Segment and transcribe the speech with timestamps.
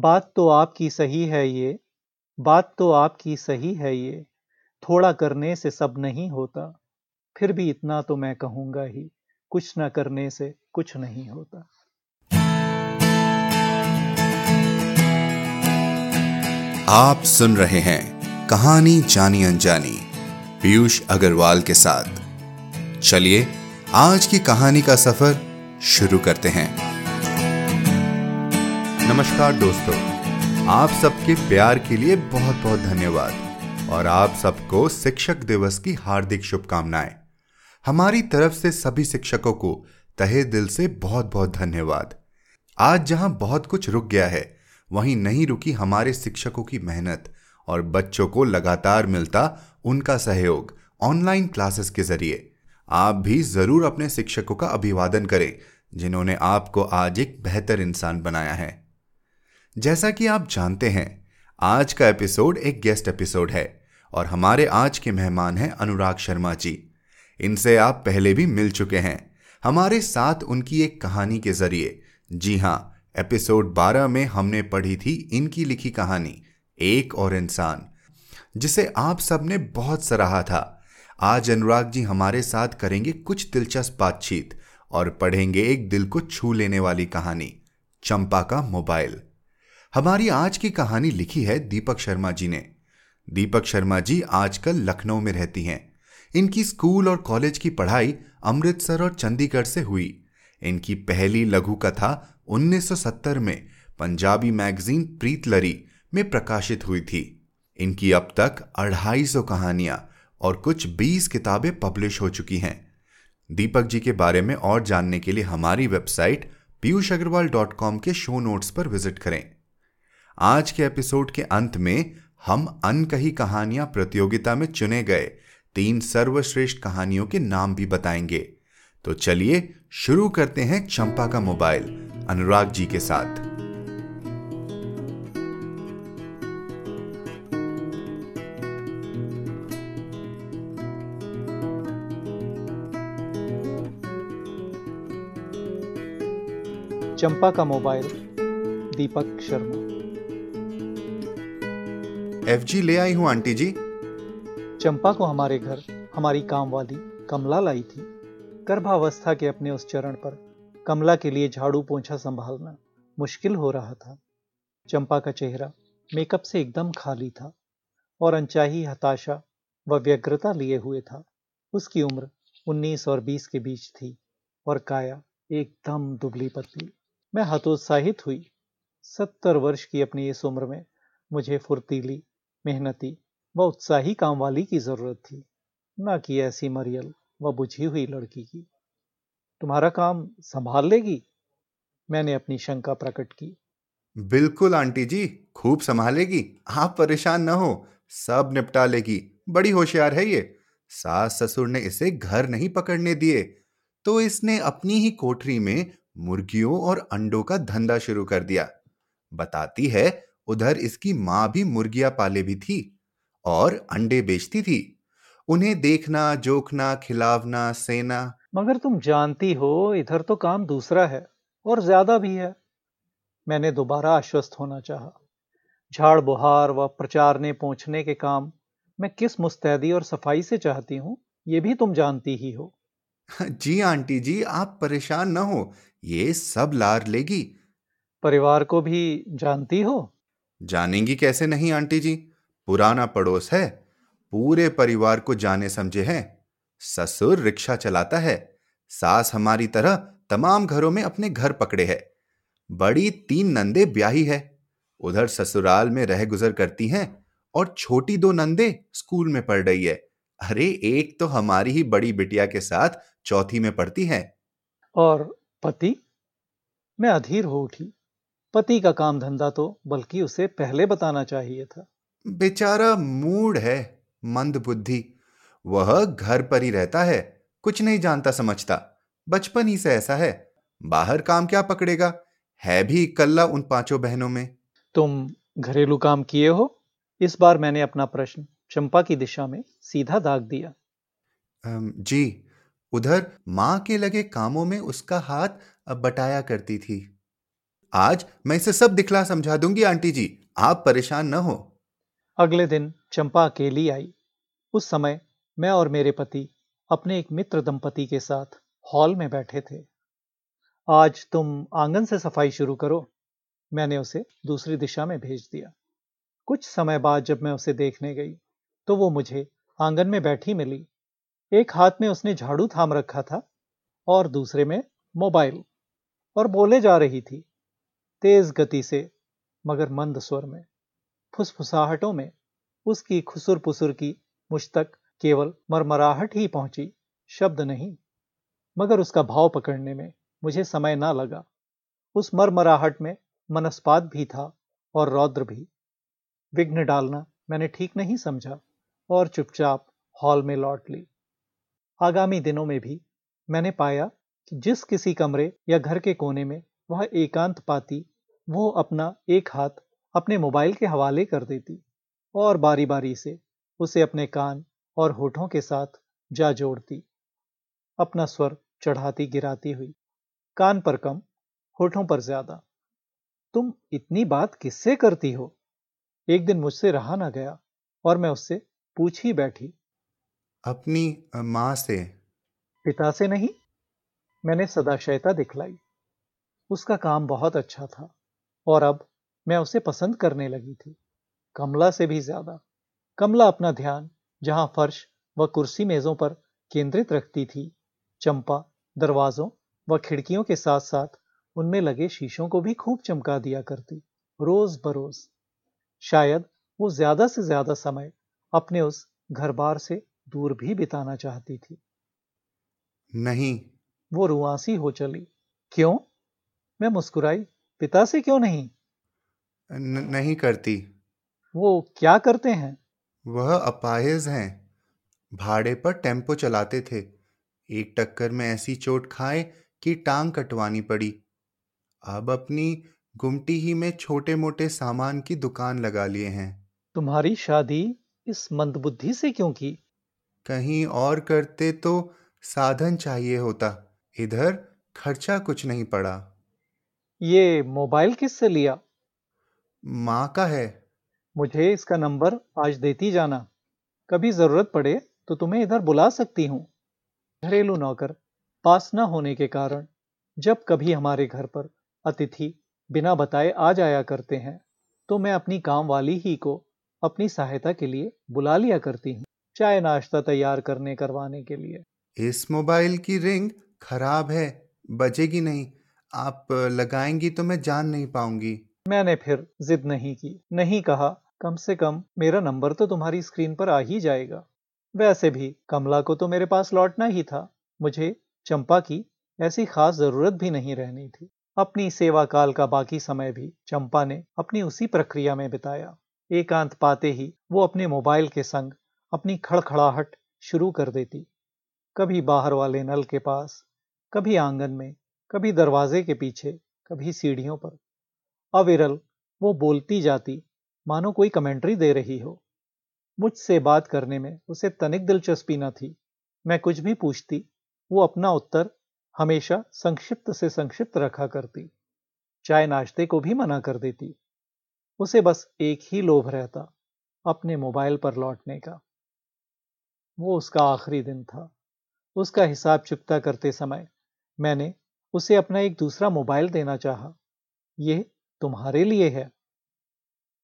[0.00, 1.78] बात तो आपकी सही है ये,
[2.38, 4.24] बात तो आपकी सही है ये,
[4.82, 6.80] थोड़ा करने से सब नहीं होता,
[7.36, 9.10] फिर भी इतना तो मैं कहूँगा ही,
[9.50, 11.58] कुछ ना करने से कुछ नहीं होता।
[16.88, 19.98] आप सुन रहे हैं कहानी जानी अनजानी,
[20.62, 23.46] पीयूष अग्रवाल के साथ। चलिए,
[23.94, 25.40] आज की कहानी का सफ़र
[25.82, 26.89] शुरू करते हैं।
[29.10, 29.94] नमस्कार दोस्तों,
[30.70, 36.44] आप सबके प्यार के लिए बहुत बहुत धन्यवाद और आप सबको शिक्षक दिवस की हार्दिक
[36.44, 37.10] शुभकामनाएँ।
[37.84, 39.72] हमारी तरफ़ से सभी शिक्षकों को
[40.18, 42.14] तहे दिल से बहुत बहुत धन्यवाद।
[42.78, 44.44] आज जहाँ बहुत कुछ रुक गया है,
[44.90, 47.24] वहीं नहीं रुकी हमारे शिक्षकों की मेहनत
[47.68, 49.42] और बच्चों को लगातार मिलता
[49.84, 52.50] उनका सहयोग ऑनलाइन क्लासेस के ज़रिए।
[52.88, 55.52] आप भी ज़रूर अपने शिक्षकों का अभिवादन करें,
[55.92, 58.89] जिन्होंने आपको आज एक बेहतर इंसान बनाया है।
[59.78, 61.28] जैसा कि आप जानते हैं,
[61.60, 66.54] आज का एपिसोड एक गेस्ट एपिसोड है और हमारे आज के मेहमान हैं अनुराग शर्मा
[66.54, 66.90] जी।
[67.40, 69.30] इनसे आप पहले भी मिल चुके हैं।
[69.64, 75.28] हमारे साथ उनकी एक कहानी के ज़रिए। जी हाँ, एपिसोड 12 में हमने पढ़ी थी
[75.32, 76.42] इनकी लिखी कहानी,
[76.78, 77.86] एक और इंसान,
[78.56, 80.82] जिसे आप सबने बहुत सराहा था।
[81.20, 86.52] आज अनुराग जी हमारे साथ करेंगे कुछ दिलचस्प बातचीत और पढ़ेंगे एक दिल को छू
[86.52, 87.62] लेने वाली कहानी,
[88.02, 89.20] चंपा का मोबाइल।
[89.94, 92.70] हमारी आज की कहानी लिखी है दीपक शर्मा जी ने।
[93.30, 95.94] दीपक शर्मा जी आजकल लखनऊ में रहती हैं।
[96.34, 100.24] इनकी स्कूल और कॉलेज की पढ़ाई अमृतसर और चंडीगढ़ से हुई।
[100.62, 103.66] इनकी पहली लघु कथा 1970 में
[103.98, 110.10] पंजाबी मैगजीन प्रीत लरी में प्रकाशित हुई थी। इनकी अब तक अढ़ाई सौ कहानियाँ
[110.40, 112.94] और कुछ 20 किताबें पब्लिश हो चुकी हैं।
[113.50, 116.50] दीपक जी के बारे में और जानने के लिए हमारी website
[116.82, 119.59] Piyush Agarwal dot com के शो नोट्स पर विज़िट करें।
[120.42, 122.14] आज के एपिसोड के अंत में
[122.46, 125.30] हम अनकही कहानियाँ प्रतियोगिता में चुने गए।
[125.74, 128.52] तीन सर्वश्रेष्ठ कहानियों के नाम भी बताएँगे।
[129.04, 133.36] तो चलिए शुरू करते हैं चंपा का मोबाइल, अनुराग जी के साथ।
[147.16, 148.08] चंपा का मोबाइल,
[148.96, 149.89] दीपक शर्मा।
[152.50, 153.74] एफजी ले आई हूँ, आंटी जी।
[154.78, 158.00] चंपा को हमारे घर, हमारी काम वाली कमला लाई थी।
[158.68, 160.54] गर्भावस्था के अपने उस चरण पर
[160.86, 162.76] कमला के लिए झाड़ू पोछा संभालना
[163.18, 164.18] मुश्किल हो रहा था।
[164.88, 165.72] चंपा का चेहरा
[166.14, 167.52] मेकअप से एकदम खाली था
[168.20, 169.42] और अनचाही हताशा
[169.88, 171.24] व व्यग्रता लिए हुए था।
[171.72, 172.28] उसकी उम्र
[172.66, 174.16] 19 और 20 के बीच थी
[174.66, 175.22] और काया
[175.52, 176.92] एकदम दुबली पतली।
[177.34, 178.50] मैं हतोत्साहित हुई।
[179.02, 180.84] सत्तर वर्ष की अपनी इस उम्र में
[181.32, 182.24] मुझे फुर्तीली
[182.66, 183.18] मेहनती
[183.56, 185.44] व उत्साही काम वाली की ज़रूरत थी।
[186.00, 188.66] न कि ऐसी मरियल व बुझी हुई लड़की की।
[189.60, 191.22] तुम्हारा काम संभाल लेगी?
[192.10, 193.56] मैंने अपनी शंका प्रकट की।
[194.18, 200.26] बिल्कुल, आंटी जी, खूब संभालेगी। आप परेशान न हो। सब निपटा लेगी। बड़ी होशियार है
[200.26, 203.42] ये। सास ससुर ने इसे घर नहीं पकड़ने दिए।
[204.04, 208.70] तो इसने अपनी ही कोठरी में मुर्गियों और अंडों का धंधा शुरू कर दिया।
[209.34, 212.78] बताती है उधर इसकी माँ भी मुर्गियाँ पाले भी थी
[213.44, 214.78] और अंडे बेचती थी।
[215.48, 218.20] उन्हें देखना जोखना खिलावना सेना।
[218.54, 221.26] मगर तुम जानती हो इधर तो काम दूसरा है
[221.66, 222.54] और ज़्यादा भी है।
[223.46, 225.12] मैंने दोबारा आश्वस्त होना चाहा।
[225.92, 228.52] झाड़ बुहार व प्रचारने पहुँचने के काम
[228.98, 231.16] मैं किस मुस्तैदी और सफ़ाई से चाहती हूँ
[231.46, 232.72] ये भी तुम जानती ही हो।
[233.62, 235.72] जी आंटी जी आप परेशान न हो
[236.04, 237.42] ये सब लार लेगी।
[238.22, 239.98] परिवार को भी जानती हो?
[240.62, 242.16] जानेंगी कैसे नहीं, आंटी जी?
[242.66, 243.84] पुराना पड़ोस है।
[244.30, 246.44] पूरे परिवार को जाने समझे हैं।
[246.80, 248.56] ससुर रिक्शा चलाता है।
[248.88, 249.96] सास हमारी तरह
[250.30, 252.12] तमाम घरों में अपने घर पकड़े है।
[252.70, 254.58] बड़ी तीन नंदे ब्याही है।
[255.00, 259.84] उधर ससुराल में रह गुजर करती हैं और छोटी दो नंदे स्कूल में पढ़ रही
[259.84, 259.94] है।
[260.42, 262.90] अरे, एक तो हमारी ही बड़ी बिटिया के साथ
[263.24, 264.38] चौथी में पढ़ती है।
[264.94, 265.96] और पति?
[267.00, 267.92] मैं अधीर हो उठी।
[268.54, 271.86] पति का काम धंधा तो बल्कि उसे पहले बताना चाहिए था।
[272.26, 275.04] बेचारा मूड है मंद बुद्धि।
[275.66, 277.20] वह घर पर ही रहता है
[277.62, 280.52] कुछ नहीं जानता समझता। बचपन ही से ऐसा है।
[280.82, 282.12] बाहर काम क्या पकड़ेगा?
[282.62, 284.56] है भी इकल्ला उन पाँचों बहनों में।
[284.94, 286.82] तुम घरेलू काम किए हो?
[287.20, 290.72] इस बार मैंने अपना प्रश्न चंपा की दिशा में सीधा दाग दिया।
[292.00, 292.44] जी
[292.92, 295.48] उधर माँ के लगे कामों में उसका हाथ
[295.96, 297.19] बटाया करती थी।
[297.92, 301.54] आज मैं इसे सब दिखला समझा दूँगी, आंटी जी। आप परेशान न हो।
[302.38, 304.12] अगले दिन चंपा अकेली आई।
[304.74, 305.20] उस समय
[305.58, 306.48] मैं और मेरे पति
[306.90, 309.82] अपने एक मित्र दंपति के साथ हॉल में बैठे थे।
[310.88, 313.12] आज तुम आँगन से सफ़ाई शुरू करो।
[313.72, 315.72] मैंने उसे दूसरी दिशा में भेज दिया।
[316.48, 318.32] कुछ समय बाद जब मैं उसे देखने गई
[318.88, 319.46] तो वो मुझे
[319.78, 320.86] आँगन में बैठी मिली।
[321.52, 323.46] एक हाथ में उसने झाड़ू थाम रखा था
[324.08, 324.82] और दूसरे में
[325.14, 325.62] मोबाइल
[326.36, 327.44] और बोले जा रही थी।
[328.22, 329.10] तेज गति से,
[329.66, 330.64] मगर मंद स्वर में,
[331.34, 332.32] फुसफुसाहटों में,
[332.86, 334.22] उसकी खुसुर पुसुर की
[334.52, 336.92] मुझ तक केवल मरमराहट ही पहुँची,
[337.28, 337.96] शब्द नहीं,
[338.78, 340.12] मगर उसका भाव पकड़ने में
[340.44, 341.44] मुझे समय ना लगा।
[342.14, 343.16] उस मरमराहट में
[343.50, 344.58] मनस्पात भी था
[344.94, 345.68] और रौद्र भी।
[346.54, 348.60] विघ्न डालना मैंने ठीक नहीं समझा
[349.10, 349.86] और चुपचाप
[350.22, 351.06] हॉल में लौट ली।
[352.02, 353.00] आगामी दिनों में भी
[353.50, 354.10] मैंने पाया
[354.48, 358.06] कि जिस किसी कमरे या घर के कोने में वह एकांत पाती
[358.50, 359.70] वो अपना एक हाथ
[360.14, 361.78] अपने मोबाइल के हवाले कर देती
[362.34, 363.38] और बारी बारी से
[363.80, 364.64] उसे अपने कान
[364.96, 366.00] और होठों के साथ
[366.30, 367.02] जा जोड़ती।
[367.98, 369.94] अपना स्वर चढ़ाती गिराती हुई
[370.56, 371.22] कान पर कम
[371.80, 372.60] होठों पर ज़्यादा।
[373.54, 375.54] तुम इतनी बात किससे करती हो?
[376.28, 377.58] एक दिन मुझसे रहा ना गया
[378.04, 378.62] और मैं उससे
[378.96, 379.72] पूछ ही बैठी।
[380.64, 382.04] अपनी माँ से?
[382.84, 383.48] पिता से नहीं
[384.44, 385.78] मैंने सदाशयता दिखलाई।
[386.70, 388.14] उसका काम बहुत अच्छा था।
[388.66, 389.06] और अब
[389.46, 390.94] मैं उसे पसंद करने लगी थी।
[391.56, 392.58] कमला से भी ज़्यादा।
[393.18, 394.10] कमला अपना ध्यान
[394.42, 396.34] जहाँ फर्श व कुर्सी मेजों पर
[396.70, 397.70] केंद्रित रखती थी
[398.20, 398.64] चंपा
[398.96, 399.50] दरवाजों
[399.88, 401.18] व खिड़कियों के साथ साथ
[401.56, 403.96] उनमें लगे शीशों को भी खूब चमका दिया करती
[404.40, 405.18] रोज बरोज
[406.02, 406.44] शायद
[406.80, 408.12] वो ज़्यादा से ज़्यादा समय
[408.52, 411.78] अपने उस घर बार से दूर भी बिताना चाहती थी।
[413.12, 413.58] नहीं।
[414.12, 415.26] वो रुआसी हो चली।
[415.72, 415.96] क्यों?
[416.80, 417.44] मैं मुस्कुराई
[417.80, 418.70] पिता से क्यों नहीं?
[419.72, 421.04] न, नहीं करती।
[421.56, 422.78] वो क्या करते हैं?
[423.26, 424.74] वह अपाहिज हैं।
[425.34, 426.98] भाड़े पर टेंपो चलाते थे।
[427.70, 431.22] एक टक्कर में ऐसी चोट खाए कि टांग कटवानी पड़ी।
[432.04, 432.82] अब अपनी
[433.16, 439.14] गुमटी ही में छोटे मोटे सामान की दुकान लगा लिए हैं। तुम्हारी शादी इस मंदबुद्धि
[439.14, 439.78] से क्यों की?
[440.46, 444.64] कहीं और करते तो साधन चाहिए होता। इधर
[444.96, 446.39] खर्चा कुछ नहीं पड़ा।
[447.20, 448.78] ये मोबाइल किससे लिया?
[449.84, 450.66] माँ का है।
[451.36, 453.46] मुझे इसका नंबर आज देती जाना।
[454.10, 454.94] कभी ज़रूरत पड़े
[455.28, 456.60] तो तुम्हें इधर बुला सकती हूँ।
[457.42, 458.14] घरेलू नौकर
[458.64, 459.86] पास न होने के कारण
[460.38, 461.68] जब कभी हमारे घर पर
[462.04, 462.52] अतिथि
[462.90, 464.58] बिना बताए आ जाया करते हैं
[465.08, 466.56] तो मैं अपनी काम वाली ही को
[467.02, 469.24] अपनी सहायता के लिए बुला लिया करती हूँ
[469.56, 471.82] चाय नाश्ता तैयार करने करवाने के लिए।
[472.16, 473.50] इस मोबाइल की रिंग
[473.82, 474.46] खराब है
[474.90, 475.66] बजेगी नहीं।
[476.14, 478.58] आप लगाएँगी तो मैं जान नहीं पाऊँगी।
[478.88, 481.08] मैंने फिर जिद नहीं की, नहीं कहा,
[481.40, 484.44] कम से कम मेरा नंबर तो तुम्हारी स्क्रीन पर आ ही जाएगा।
[484.94, 487.48] वैसे भी कमला को तो मेरे पास लौटना ही था,
[487.80, 488.14] मुझे
[488.46, 489.04] चंपा की
[489.38, 494.04] ऐसी खास ज़रूरत भी नहीं रहनी थी। अपनी सेवा काल का बाकी समय भी चंपा
[494.04, 495.96] ने अपनी उसी प्रक्रिया में बिताया।
[496.30, 498.72] एकांत पाते ही वो अपने मोबाइल के संग
[499.12, 501.26] अपनी खड़खड़ाहट शुरू कर देती।
[501.96, 503.62] कभी बाहर वाले नल के पास,
[504.12, 504.94] कभी आँगन में
[505.30, 506.52] कभी दरवाजे के पीछे,
[506.86, 507.78] कभी सीढ़ियों पर।
[508.54, 509.00] अविरल,
[509.42, 510.42] वो बोलती जाती,
[510.88, 512.42] मानो कोई कमेंट्री दे रही हो।
[513.20, 515.96] मुझसे बात करने में उसे तनिक दिलचस्पी न थी।
[516.46, 517.44] मैं कुछ भी पूछती,
[517.92, 518.70] वो अपना उत्तर
[519.18, 521.70] हमेशा संक्षिप्त से संक्षिप्त रखा करती।
[522.44, 524.14] चाय नाश्ते को भी मना कर देती।
[524.98, 526.72] उसे बस एक ही लोभ रहता,
[527.26, 528.80] अपने मोबाइल पर लौटने का।
[530.20, 531.54] वो उसका आखिरी दिन था।
[532.16, 533.88] उसका हिसाब चुकता करते समय
[534.40, 534.74] मैंने
[535.14, 537.12] उसे अपना एक दूसरा मोबाइल देना चाहा।
[537.80, 538.04] यह
[538.40, 539.30] तुम्हारे लिए है।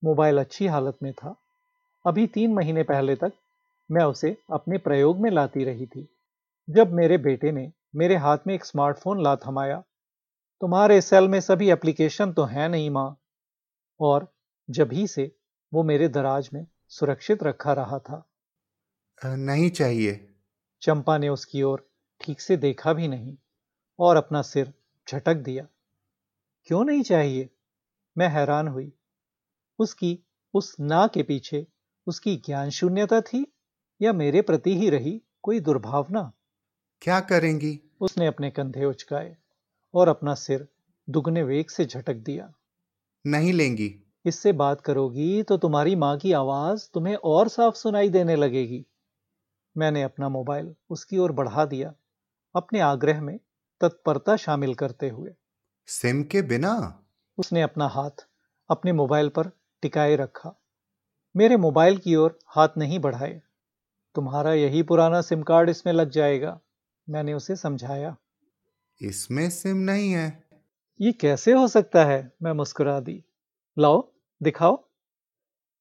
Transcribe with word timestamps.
मोबाइल 0.05 0.39
अच्छी 0.39 0.67
हालत 0.67 0.99
में 1.03 1.13
था। 1.13 1.35
अभी 2.07 2.27
तीन 2.27 2.55
महीने 2.55 2.83
पहले 2.83 3.17
तक 3.17 3.33
मैं 3.91 4.05
उसे 4.05 4.37
अपने 4.53 4.79
प्रयोग 4.79 5.21
में 5.21 5.31
लाती 5.31 5.65
रही 5.65 5.87
थी। 5.87 6.09
जब 6.71 6.93
मेरे 6.93 7.19
बेटे 7.19 7.53
ने 7.53 7.73
मेरे 7.97 8.17
हाथ 8.17 8.39
में 8.47 8.55
एक 8.55 8.65
स्मार्टफ़ोन 8.65 9.23
ला 9.23 9.37
थमाया 9.37 9.83
तुम्हारे 10.61 11.01
सेल 11.01 11.29
में 11.29 11.41
सभी 11.41 11.71
एप्लीकेशन 11.71 12.33
तो 12.33 12.45
हैं 12.45 12.69
नहीं 12.69 12.91
माँ। 12.91 13.17
और 14.01 14.35
जब 14.71 14.93
ही 14.93 15.07
से 15.07 15.37
वो 15.75 15.83
मेरे 15.83 16.09
दराज 16.09 16.51
में 16.55 16.67
सुरक्षित 16.89 17.43
रखा 17.43 17.73
रहा 17.73 17.99
था। 17.99 18.27
नहीं 19.25 19.71
चाहिए। 19.71 20.35
चंपा 20.83 21.19
ने 21.19 21.29
उसकी 21.29 21.63
ओर 21.63 21.89
ठीक 22.21 22.41
से 22.41 22.57
देखा 22.57 22.93
भी 22.93 23.09
नहीं। 23.09 23.37
और 23.99 24.17
अपना 24.17 24.43
सिर 24.43 24.75
झटक 25.09 25.35
दिया। 25.35 25.67
क्यों 26.65 26.85
नहीं 26.85 27.03
चाहिए? 27.03 27.51
मैं 28.19 28.29
हैरान 28.29 28.69
हुई। 28.69 28.93
उसकी 29.79 30.19
उस 30.55 30.77
ना 30.81 31.07
के 31.07 31.23
पीछे 31.23 31.67
उसकी 32.07 32.37
ज्ञान 32.37 32.71
शून्यता 32.71 33.21
थी 33.21 33.53
या 34.03 34.13
मेरे 34.13 34.43
प्रति 34.43 34.79
ही 34.79 34.91
रही 34.91 35.23
कोई 35.43 35.61
दुर्भावना? 35.61 36.33
क्या 37.03 37.21
करेंगी? 37.21 37.81
उसने 38.01 38.27
अपने 38.27 38.51
कंधे 38.51 38.85
उचकाए 38.85 39.37
और 39.95 40.09
अपना 40.09 40.35
सिर 40.35 40.69
दुगने 41.11 41.43
वेग 41.43 41.69
से 41.69 41.85
झटक 41.85 42.15
दिया। 42.15 42.53
नहीं 43.27 43.53
लेंगी। 43.53 44.03
इससे 44.25 44.53
बात 44.53 44.81
करोगी 44.81 45.43
तो 45.43 45.57
तुम्हारी 45.57 45.97
माँ 45.97 46.19
की 46.19 46.33
आवाज़ 46.33 46.91
तुम्हें 46.95 47.17
और 47.17 47.49
साफ़ 47.49 47.75
सुनाई 47.75 48.09
देने 48.09 48.37
लगेगी। 48.37 48.87
मैंने 49.77 50.03
अपना 50.03 50.29
मोबाइल 50.29 50.75
उसकी 50.91 51.19
ओर 51.19 51.33
बढ़ा 51.33 51.65
दिया। 51.65 51.95
अपने 52.57 52.81
आग्रह 52.81 53.21
में 53.21 53.41
तत्परता 53.81 54.37
शामिल 54.37 54.75
करते 54.75 55.09
हुए। 55.09 55.35
सिम 55.87 56.23
के 56.23 56.43
बिना? 56.43 57.05
उसने 57.39 57.63
अपना 57.63 57.89
हाथ 57.89 58.27
अपने 58.71 58.93
मोबाइल 58.93 59.29
पर 59.29 59.51
टिकाए 59.83 60.17
रखा। 60.17 60.63
मेरे 61.37 61.57
मोबाइल 61.57 61.99
की 61.99 62.15
ओर 62.15 62.39
हाथ 62.47 62.69
नहीं 62.79 62.99
बढ़ाए। 62.99 63.43
तुम्हारा 64.15 64.53
यही 64.53 64.83
पुराना 64.83 65.21
सिम 65.21 65.43
कार्ड 65.43 65.71
इसमें 65.71 65.93
लग 65.93 66.11
जाएगा। 66.11 66.61
मैंने 67.09 67.35
उसे 67.35 67.57
समझाया। 67.57 68.17
इसमें 69.03 69.51
सिम 69.51 69.77
नहीं 69.77 70.13
है। 70.13 70.45
ये 71.01 71.13
कैसे 71.13 71.53
हो 71.53 71.69
सकता 71.69 72.05
है? 72.05 72.33
मैं 72.43 72.53
मुस्कुरा 72.53 73.01
दी। 73.01 73.25
लाओ 73.79 74.13
दिखाओ। 74.43 74.89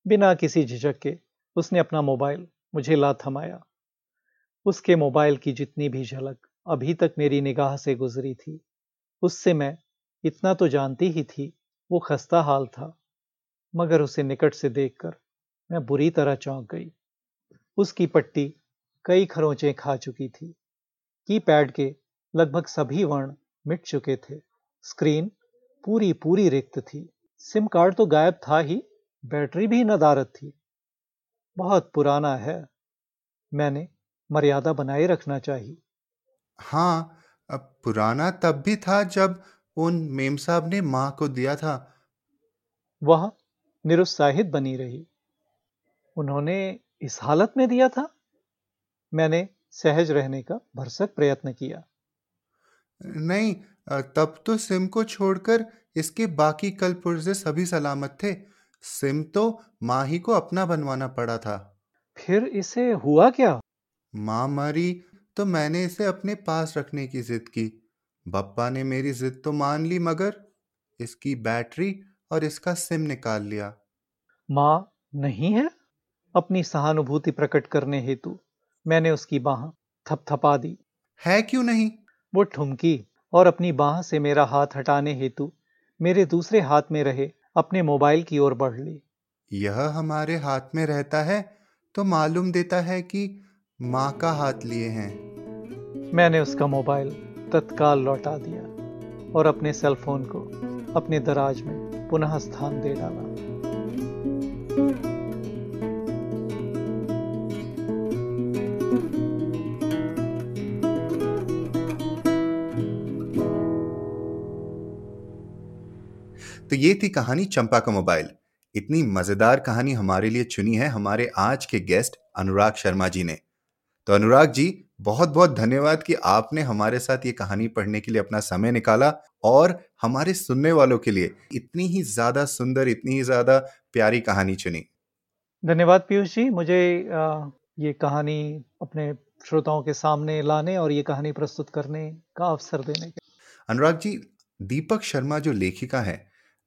बिना 0.08 0.34
किसी 0.34 0.66
झिझक 0.66 1.00
के 1.00 1.20
उसने 1.56 1.80
अपना 1.80 2.02
मोबाइल 2.02 2.48
मुझे 2.75 2.96
ला 2.96 3.14
थमाया। 3.14 3.66
उसके 4.66 4.96
मोबाइल 4.96 5.38
की 5.38 5.52
जितनी 5.52 5.90
भी 5.90 6.06
झलक 6.06 6.48
अभी 6.67 6.93
तक 6.93 7.13
मेरी 7.17 7.41
निगाह 7.41 7.77
से 7.77 7.95
गुजरी 7.95 8.36
थी। 8.36 8.62
उससे 9.22 9.53
मैं 9.53 9.77
इतना 10.24 10.53
तो 10.53 10.67
जानती 10.67 11.10
ही 11.12 11.24
थी, 11.24 11.53
वो 11.91 12.00
खस्ता 12.00 12.41
हाल 12.41 12.67
था। 12.67 12.98
मगर 13.75 14.01
उसे 14.01 14.24
निकट 14.24 14.53
से 14.53 14.69
देखकर 14.69 15.15
मैं 15.72 15.86
बुरी 15.86 16.10
तरह 16.10 16.36
चौंक 16.36 16.72
गई। 16.72 16.91
उसकी 17.77 18.07
पट्टी 18.07 18.55
कई 19.05 19.25
खरोंचें 19.25 19.74
खा 19.74 19.95
चुकी 19.95 20.29
थी। 20.29 20.55
की 21.27 21.39
पैड 21.39 21.72
के 21.72 21.95
लगभग 22.36 22.65
सभी 22.65 23.03
वर्ण 23.03 23.34
मिट 23.67 23.86
चुके 23.86 24.17
थे। 24.17 24.36
स्क्रीन 24.84 25.31
पूरी 25.86 26.13
पूरी 26.13 26.50
रिक्त 26.50 26.79
थी। 26.79 27.10
सिम 27.38 27.67
कार्ड 27.67 27.95
तो 27.95 28.05
गायब 28.05 28.34
था 28.34 28.60
ही, 28.60 28.84
बैटरी 29.25 29.67
भी 29.67 29.84
नदारत 29.84 30.27
थी। 30.27 30.53
बहुत 31.57 31.91
पुराना 31.93 32.36
है। 32.36 32.67
मैंने 33.53 33.88
मर्यादा 34.31 34.74
बनाए 34.74 35.05
रखना 35.05 35.39
चाहिए। 35.39 35.77
हाँ 36.60 37.18
अब 37.50 37.74
पुराना 37.84 38.30
तब 38.32 38.62
भी 38.66 38.76
था 38.76 39.04
जब 39.04 39.42
उन 39.78 39.96
मेम 40.12 40.36
साहब 40.36 40.68
ने 40.68 40.82
माँ 40.82 41.16
को 41.20 41.28
दिया 41.28 41.56
था। 41.56 41.76
वह 43.02 43.32
निरुत्साहित 43.86 44.46
बनी 44.46 44.76
रही। 44.76 45.06
उन्होंने 46.18 46.80
इस 47.02 47.20
हालत 47.24 47.54
में 47.58 47.68
दिया 47.70 47.90
था? 47.90 48.08
मैंने 49.14 49.48
सहज 49.72 50.12
रहने 50.12 50.42
का 50.44 50.60
भरसक 50.76 51.16
प्रयत्न 51.16 51.54
किया। 51.54 51.84
नहीं 53.02 53.54
तब 54.16 54.36
तो 54.46 54.58
सिम 54.58 54.88
को 54.88 55.04
छोड़कर 55.04 55.66
इसके 55.96 56.28
बाकी 56.28 56.72
कल 56.72 56.94
पुर्जे 56.94 57.34
सभी 57.34 57.66
सलामत 57.66 58.18
थे। 58.24 58.34
सिम 58.84 59.24
तो 59.24 59.62
माँ 59.84 60.06
ही 60.06 60.20
को 60.20 60.32
अपना 60.32 60.66
बनवाना 60.66 61.08
पड़ा 61.08 61.38
था। 61.38 61.58
फिर 62.18 62.44
इसे 62.44 62.92
हुआ 62.92 63.30
क्या? 63.30 63.60
माँ 64.14 64.48
मरी 64.48 65.04
तो 65.38 65.46
मैंने 65.46 65.84
इसे 65.86 66.06
अपने 66.06 66.36
पास 66.36 66.77
रखने 66.77 67.08
की 67.08 67.22
जिद 67.22 67.50
की। 67.50 67.92
बप्पा 68.27 68.70
ने 68.70 68.84
मेरी 68.84 69.12
जिद 69.12 69.42
तो 69.46 69.51
मान 69.51 69.86
ली 69.86 70.00
मगर 70.00 70.36
इसकी 71.00 71.36
बैटरी 71.36 72.01
और 72.32 72.44
इसका 72.44 72.74
सिम 72.74 73.01
निकाल 73.01 73.44
लिया। 73.44 73.74
माँ 74.51 74.92
नहीं 75.15 75.54
है? 75.54 75.70
अपनी 76.36 76.63
सहानुभूति 76.63 77.32
प्रकट 77.32 77.68
करने 77.68 78.01
हेतु 78.01 78.39
मैंने 78.88 79.12
उसकी 79.12 79.39
बाह 79.39 79.68
थपथपा 80.06 80.58
दी। 80.58 80.77
है 81.25 81.42
क्यों 81.42 81.63
नहीं? 81.63 81.92
वो 82.36 82.44
ठुमकी 82.44 83.08
और 83.34 83.48
अपनी 83.48 83.72
बाह 83.72 84.01
से 84.01 84.20
मेरा 84.20 84.44
हाथ 84.46 84.68
हटाने 84.75 85.13
हेतु 85.13 85.51
मेरे 86.01 86.25
दूसरे 86.25 86.62
हाथ 86.62 86.82
में 86.92 87.04
रहे 87.04 87.32
अपने 87.58 87.82
मोबाइल 87.82 88.24
की 88.24 88.39
ओर 88.39 88.54
बढ़ 88.54 88.80
ली। 88.80 89.01
यह 89.51 89.82
हमारे 89.82 90.36
हाथ 90.36 90.75
में 90.75 90.86
रहता 90.86 91.24
है 91.24 91.58
तो 91.96 92.04
मालूम 92.04 92.51
देता 92.51 92.82
है 92.82 93.01
कि 93.01 93.42
माँ 93.79 94.12
का 94.12 94.29
हाथ 94.32 94.63
लिए 94.65 94.88
हैं। 94.89 96.12
मैंने 96.13 96.39
उसका 96.39 96.67
मोबाइल 96.67 97.10
तत्काल 97.53 98.00
लौटा 98.00 98.38
दिया 98.38 98.62
और 99.34 99.48
अपने 99.48 99.74
सेलफोन 99.74 100.24
को 100.25 100.39
अपने 100.96 101.20
दराज 101.20 101.62
में 101.62 102.08
पुनः 102.10 102.38
स्थान 102.38 102.79
दे 102.82 102.94
डाला। 102.94 103.24
तो 116.70 116.75
ये 116.75 117.00
थी 117.03 117.10
कहानी 117.10 117.46
चंपा 117.46 117.79
का 117.79 117.91
मोबाइल। 117.91 118.29
इतनी 118.75 119.03
मज़ेदार 119.03 119.60
कहानी 119.60 119.94
हमारे 119.94 120.29
लिए 120.29 120.44
चुनी 120.44 120.75
है 120.75 120.88
हमारे 120.88 121.29
आज 121.38 121.65
के 121.65 121.79
गेस्ट 121.79 122.15
अनुराग 122.36 122.74
शर्मा 122.74 123.08
जी 123.08 123.24
ने। 123.24 123.45
तो 124.08 124.14
अनुराग 124.14 124.52
जी 124.52 124.66
बहुत 125.02 125.30
बहुत 125.30 125.56
धन्यवाद 125.56 126.04
कि 126.04 126.14
आपने 126.24 126.62
हमारे 126.62 127.00
साथ 127.00 127.26
ये 127.26 127.32
कहानी 127.32 127.68
पढ़ने 127.68 128.00
के 128.02 128.12
लिए 128.12 128.22
अपना 128.22 128.40
समय 128.40 128.72
निकाला 128.72 129.10
और 129.44 129.78
हमारे 130.02 130.34
सुनने 130.34 130.72
वालों 130.72 130.98
के 130.98 131.12
लिए 131.12 131.32
इतनी 131.54 131.88
ही 131.88 132.04
ज़्यादा 132.04 132.46
सुंदर 132.46 132.88
इतनी 132.88 133.14
ही 133.14 133.24
ज़्यादा 133.24 133.58
प्यारी 133.94 134.20
कहानी 134.20 134.56
चुनी। 134.56 134.84
धन्यवाद 135.64 136.06
पीयूष 136.10 136.36
जी 136.36 136.50
मुझे 136.50 136.80
ये 137.80 137.94
कहानी 137.94 138.40
अपने 138.82 139.14
श्रोताओं 139.46 139.82
के 139.84 139.94
सामने 139.94 140.42
लाने 140.42 140.78
और 140.78 140.92
ये 140.92 141.04
कहानी 141.04 141.32
प्रस्तुत 141.32 141.70
करने 141.70 142.10
का 142.36 142.46
अवसर 142.46 142.82
देने 142.82 143.10
के 143.10 143.22
अनुराग 143.70 144.00
जी 144.00 144.18
दीपक 144.60 145.02
शर्मा 145.04 145.40
जो 145.40 145.52
लेखिका 145.54 146.02
है 146.02 146.18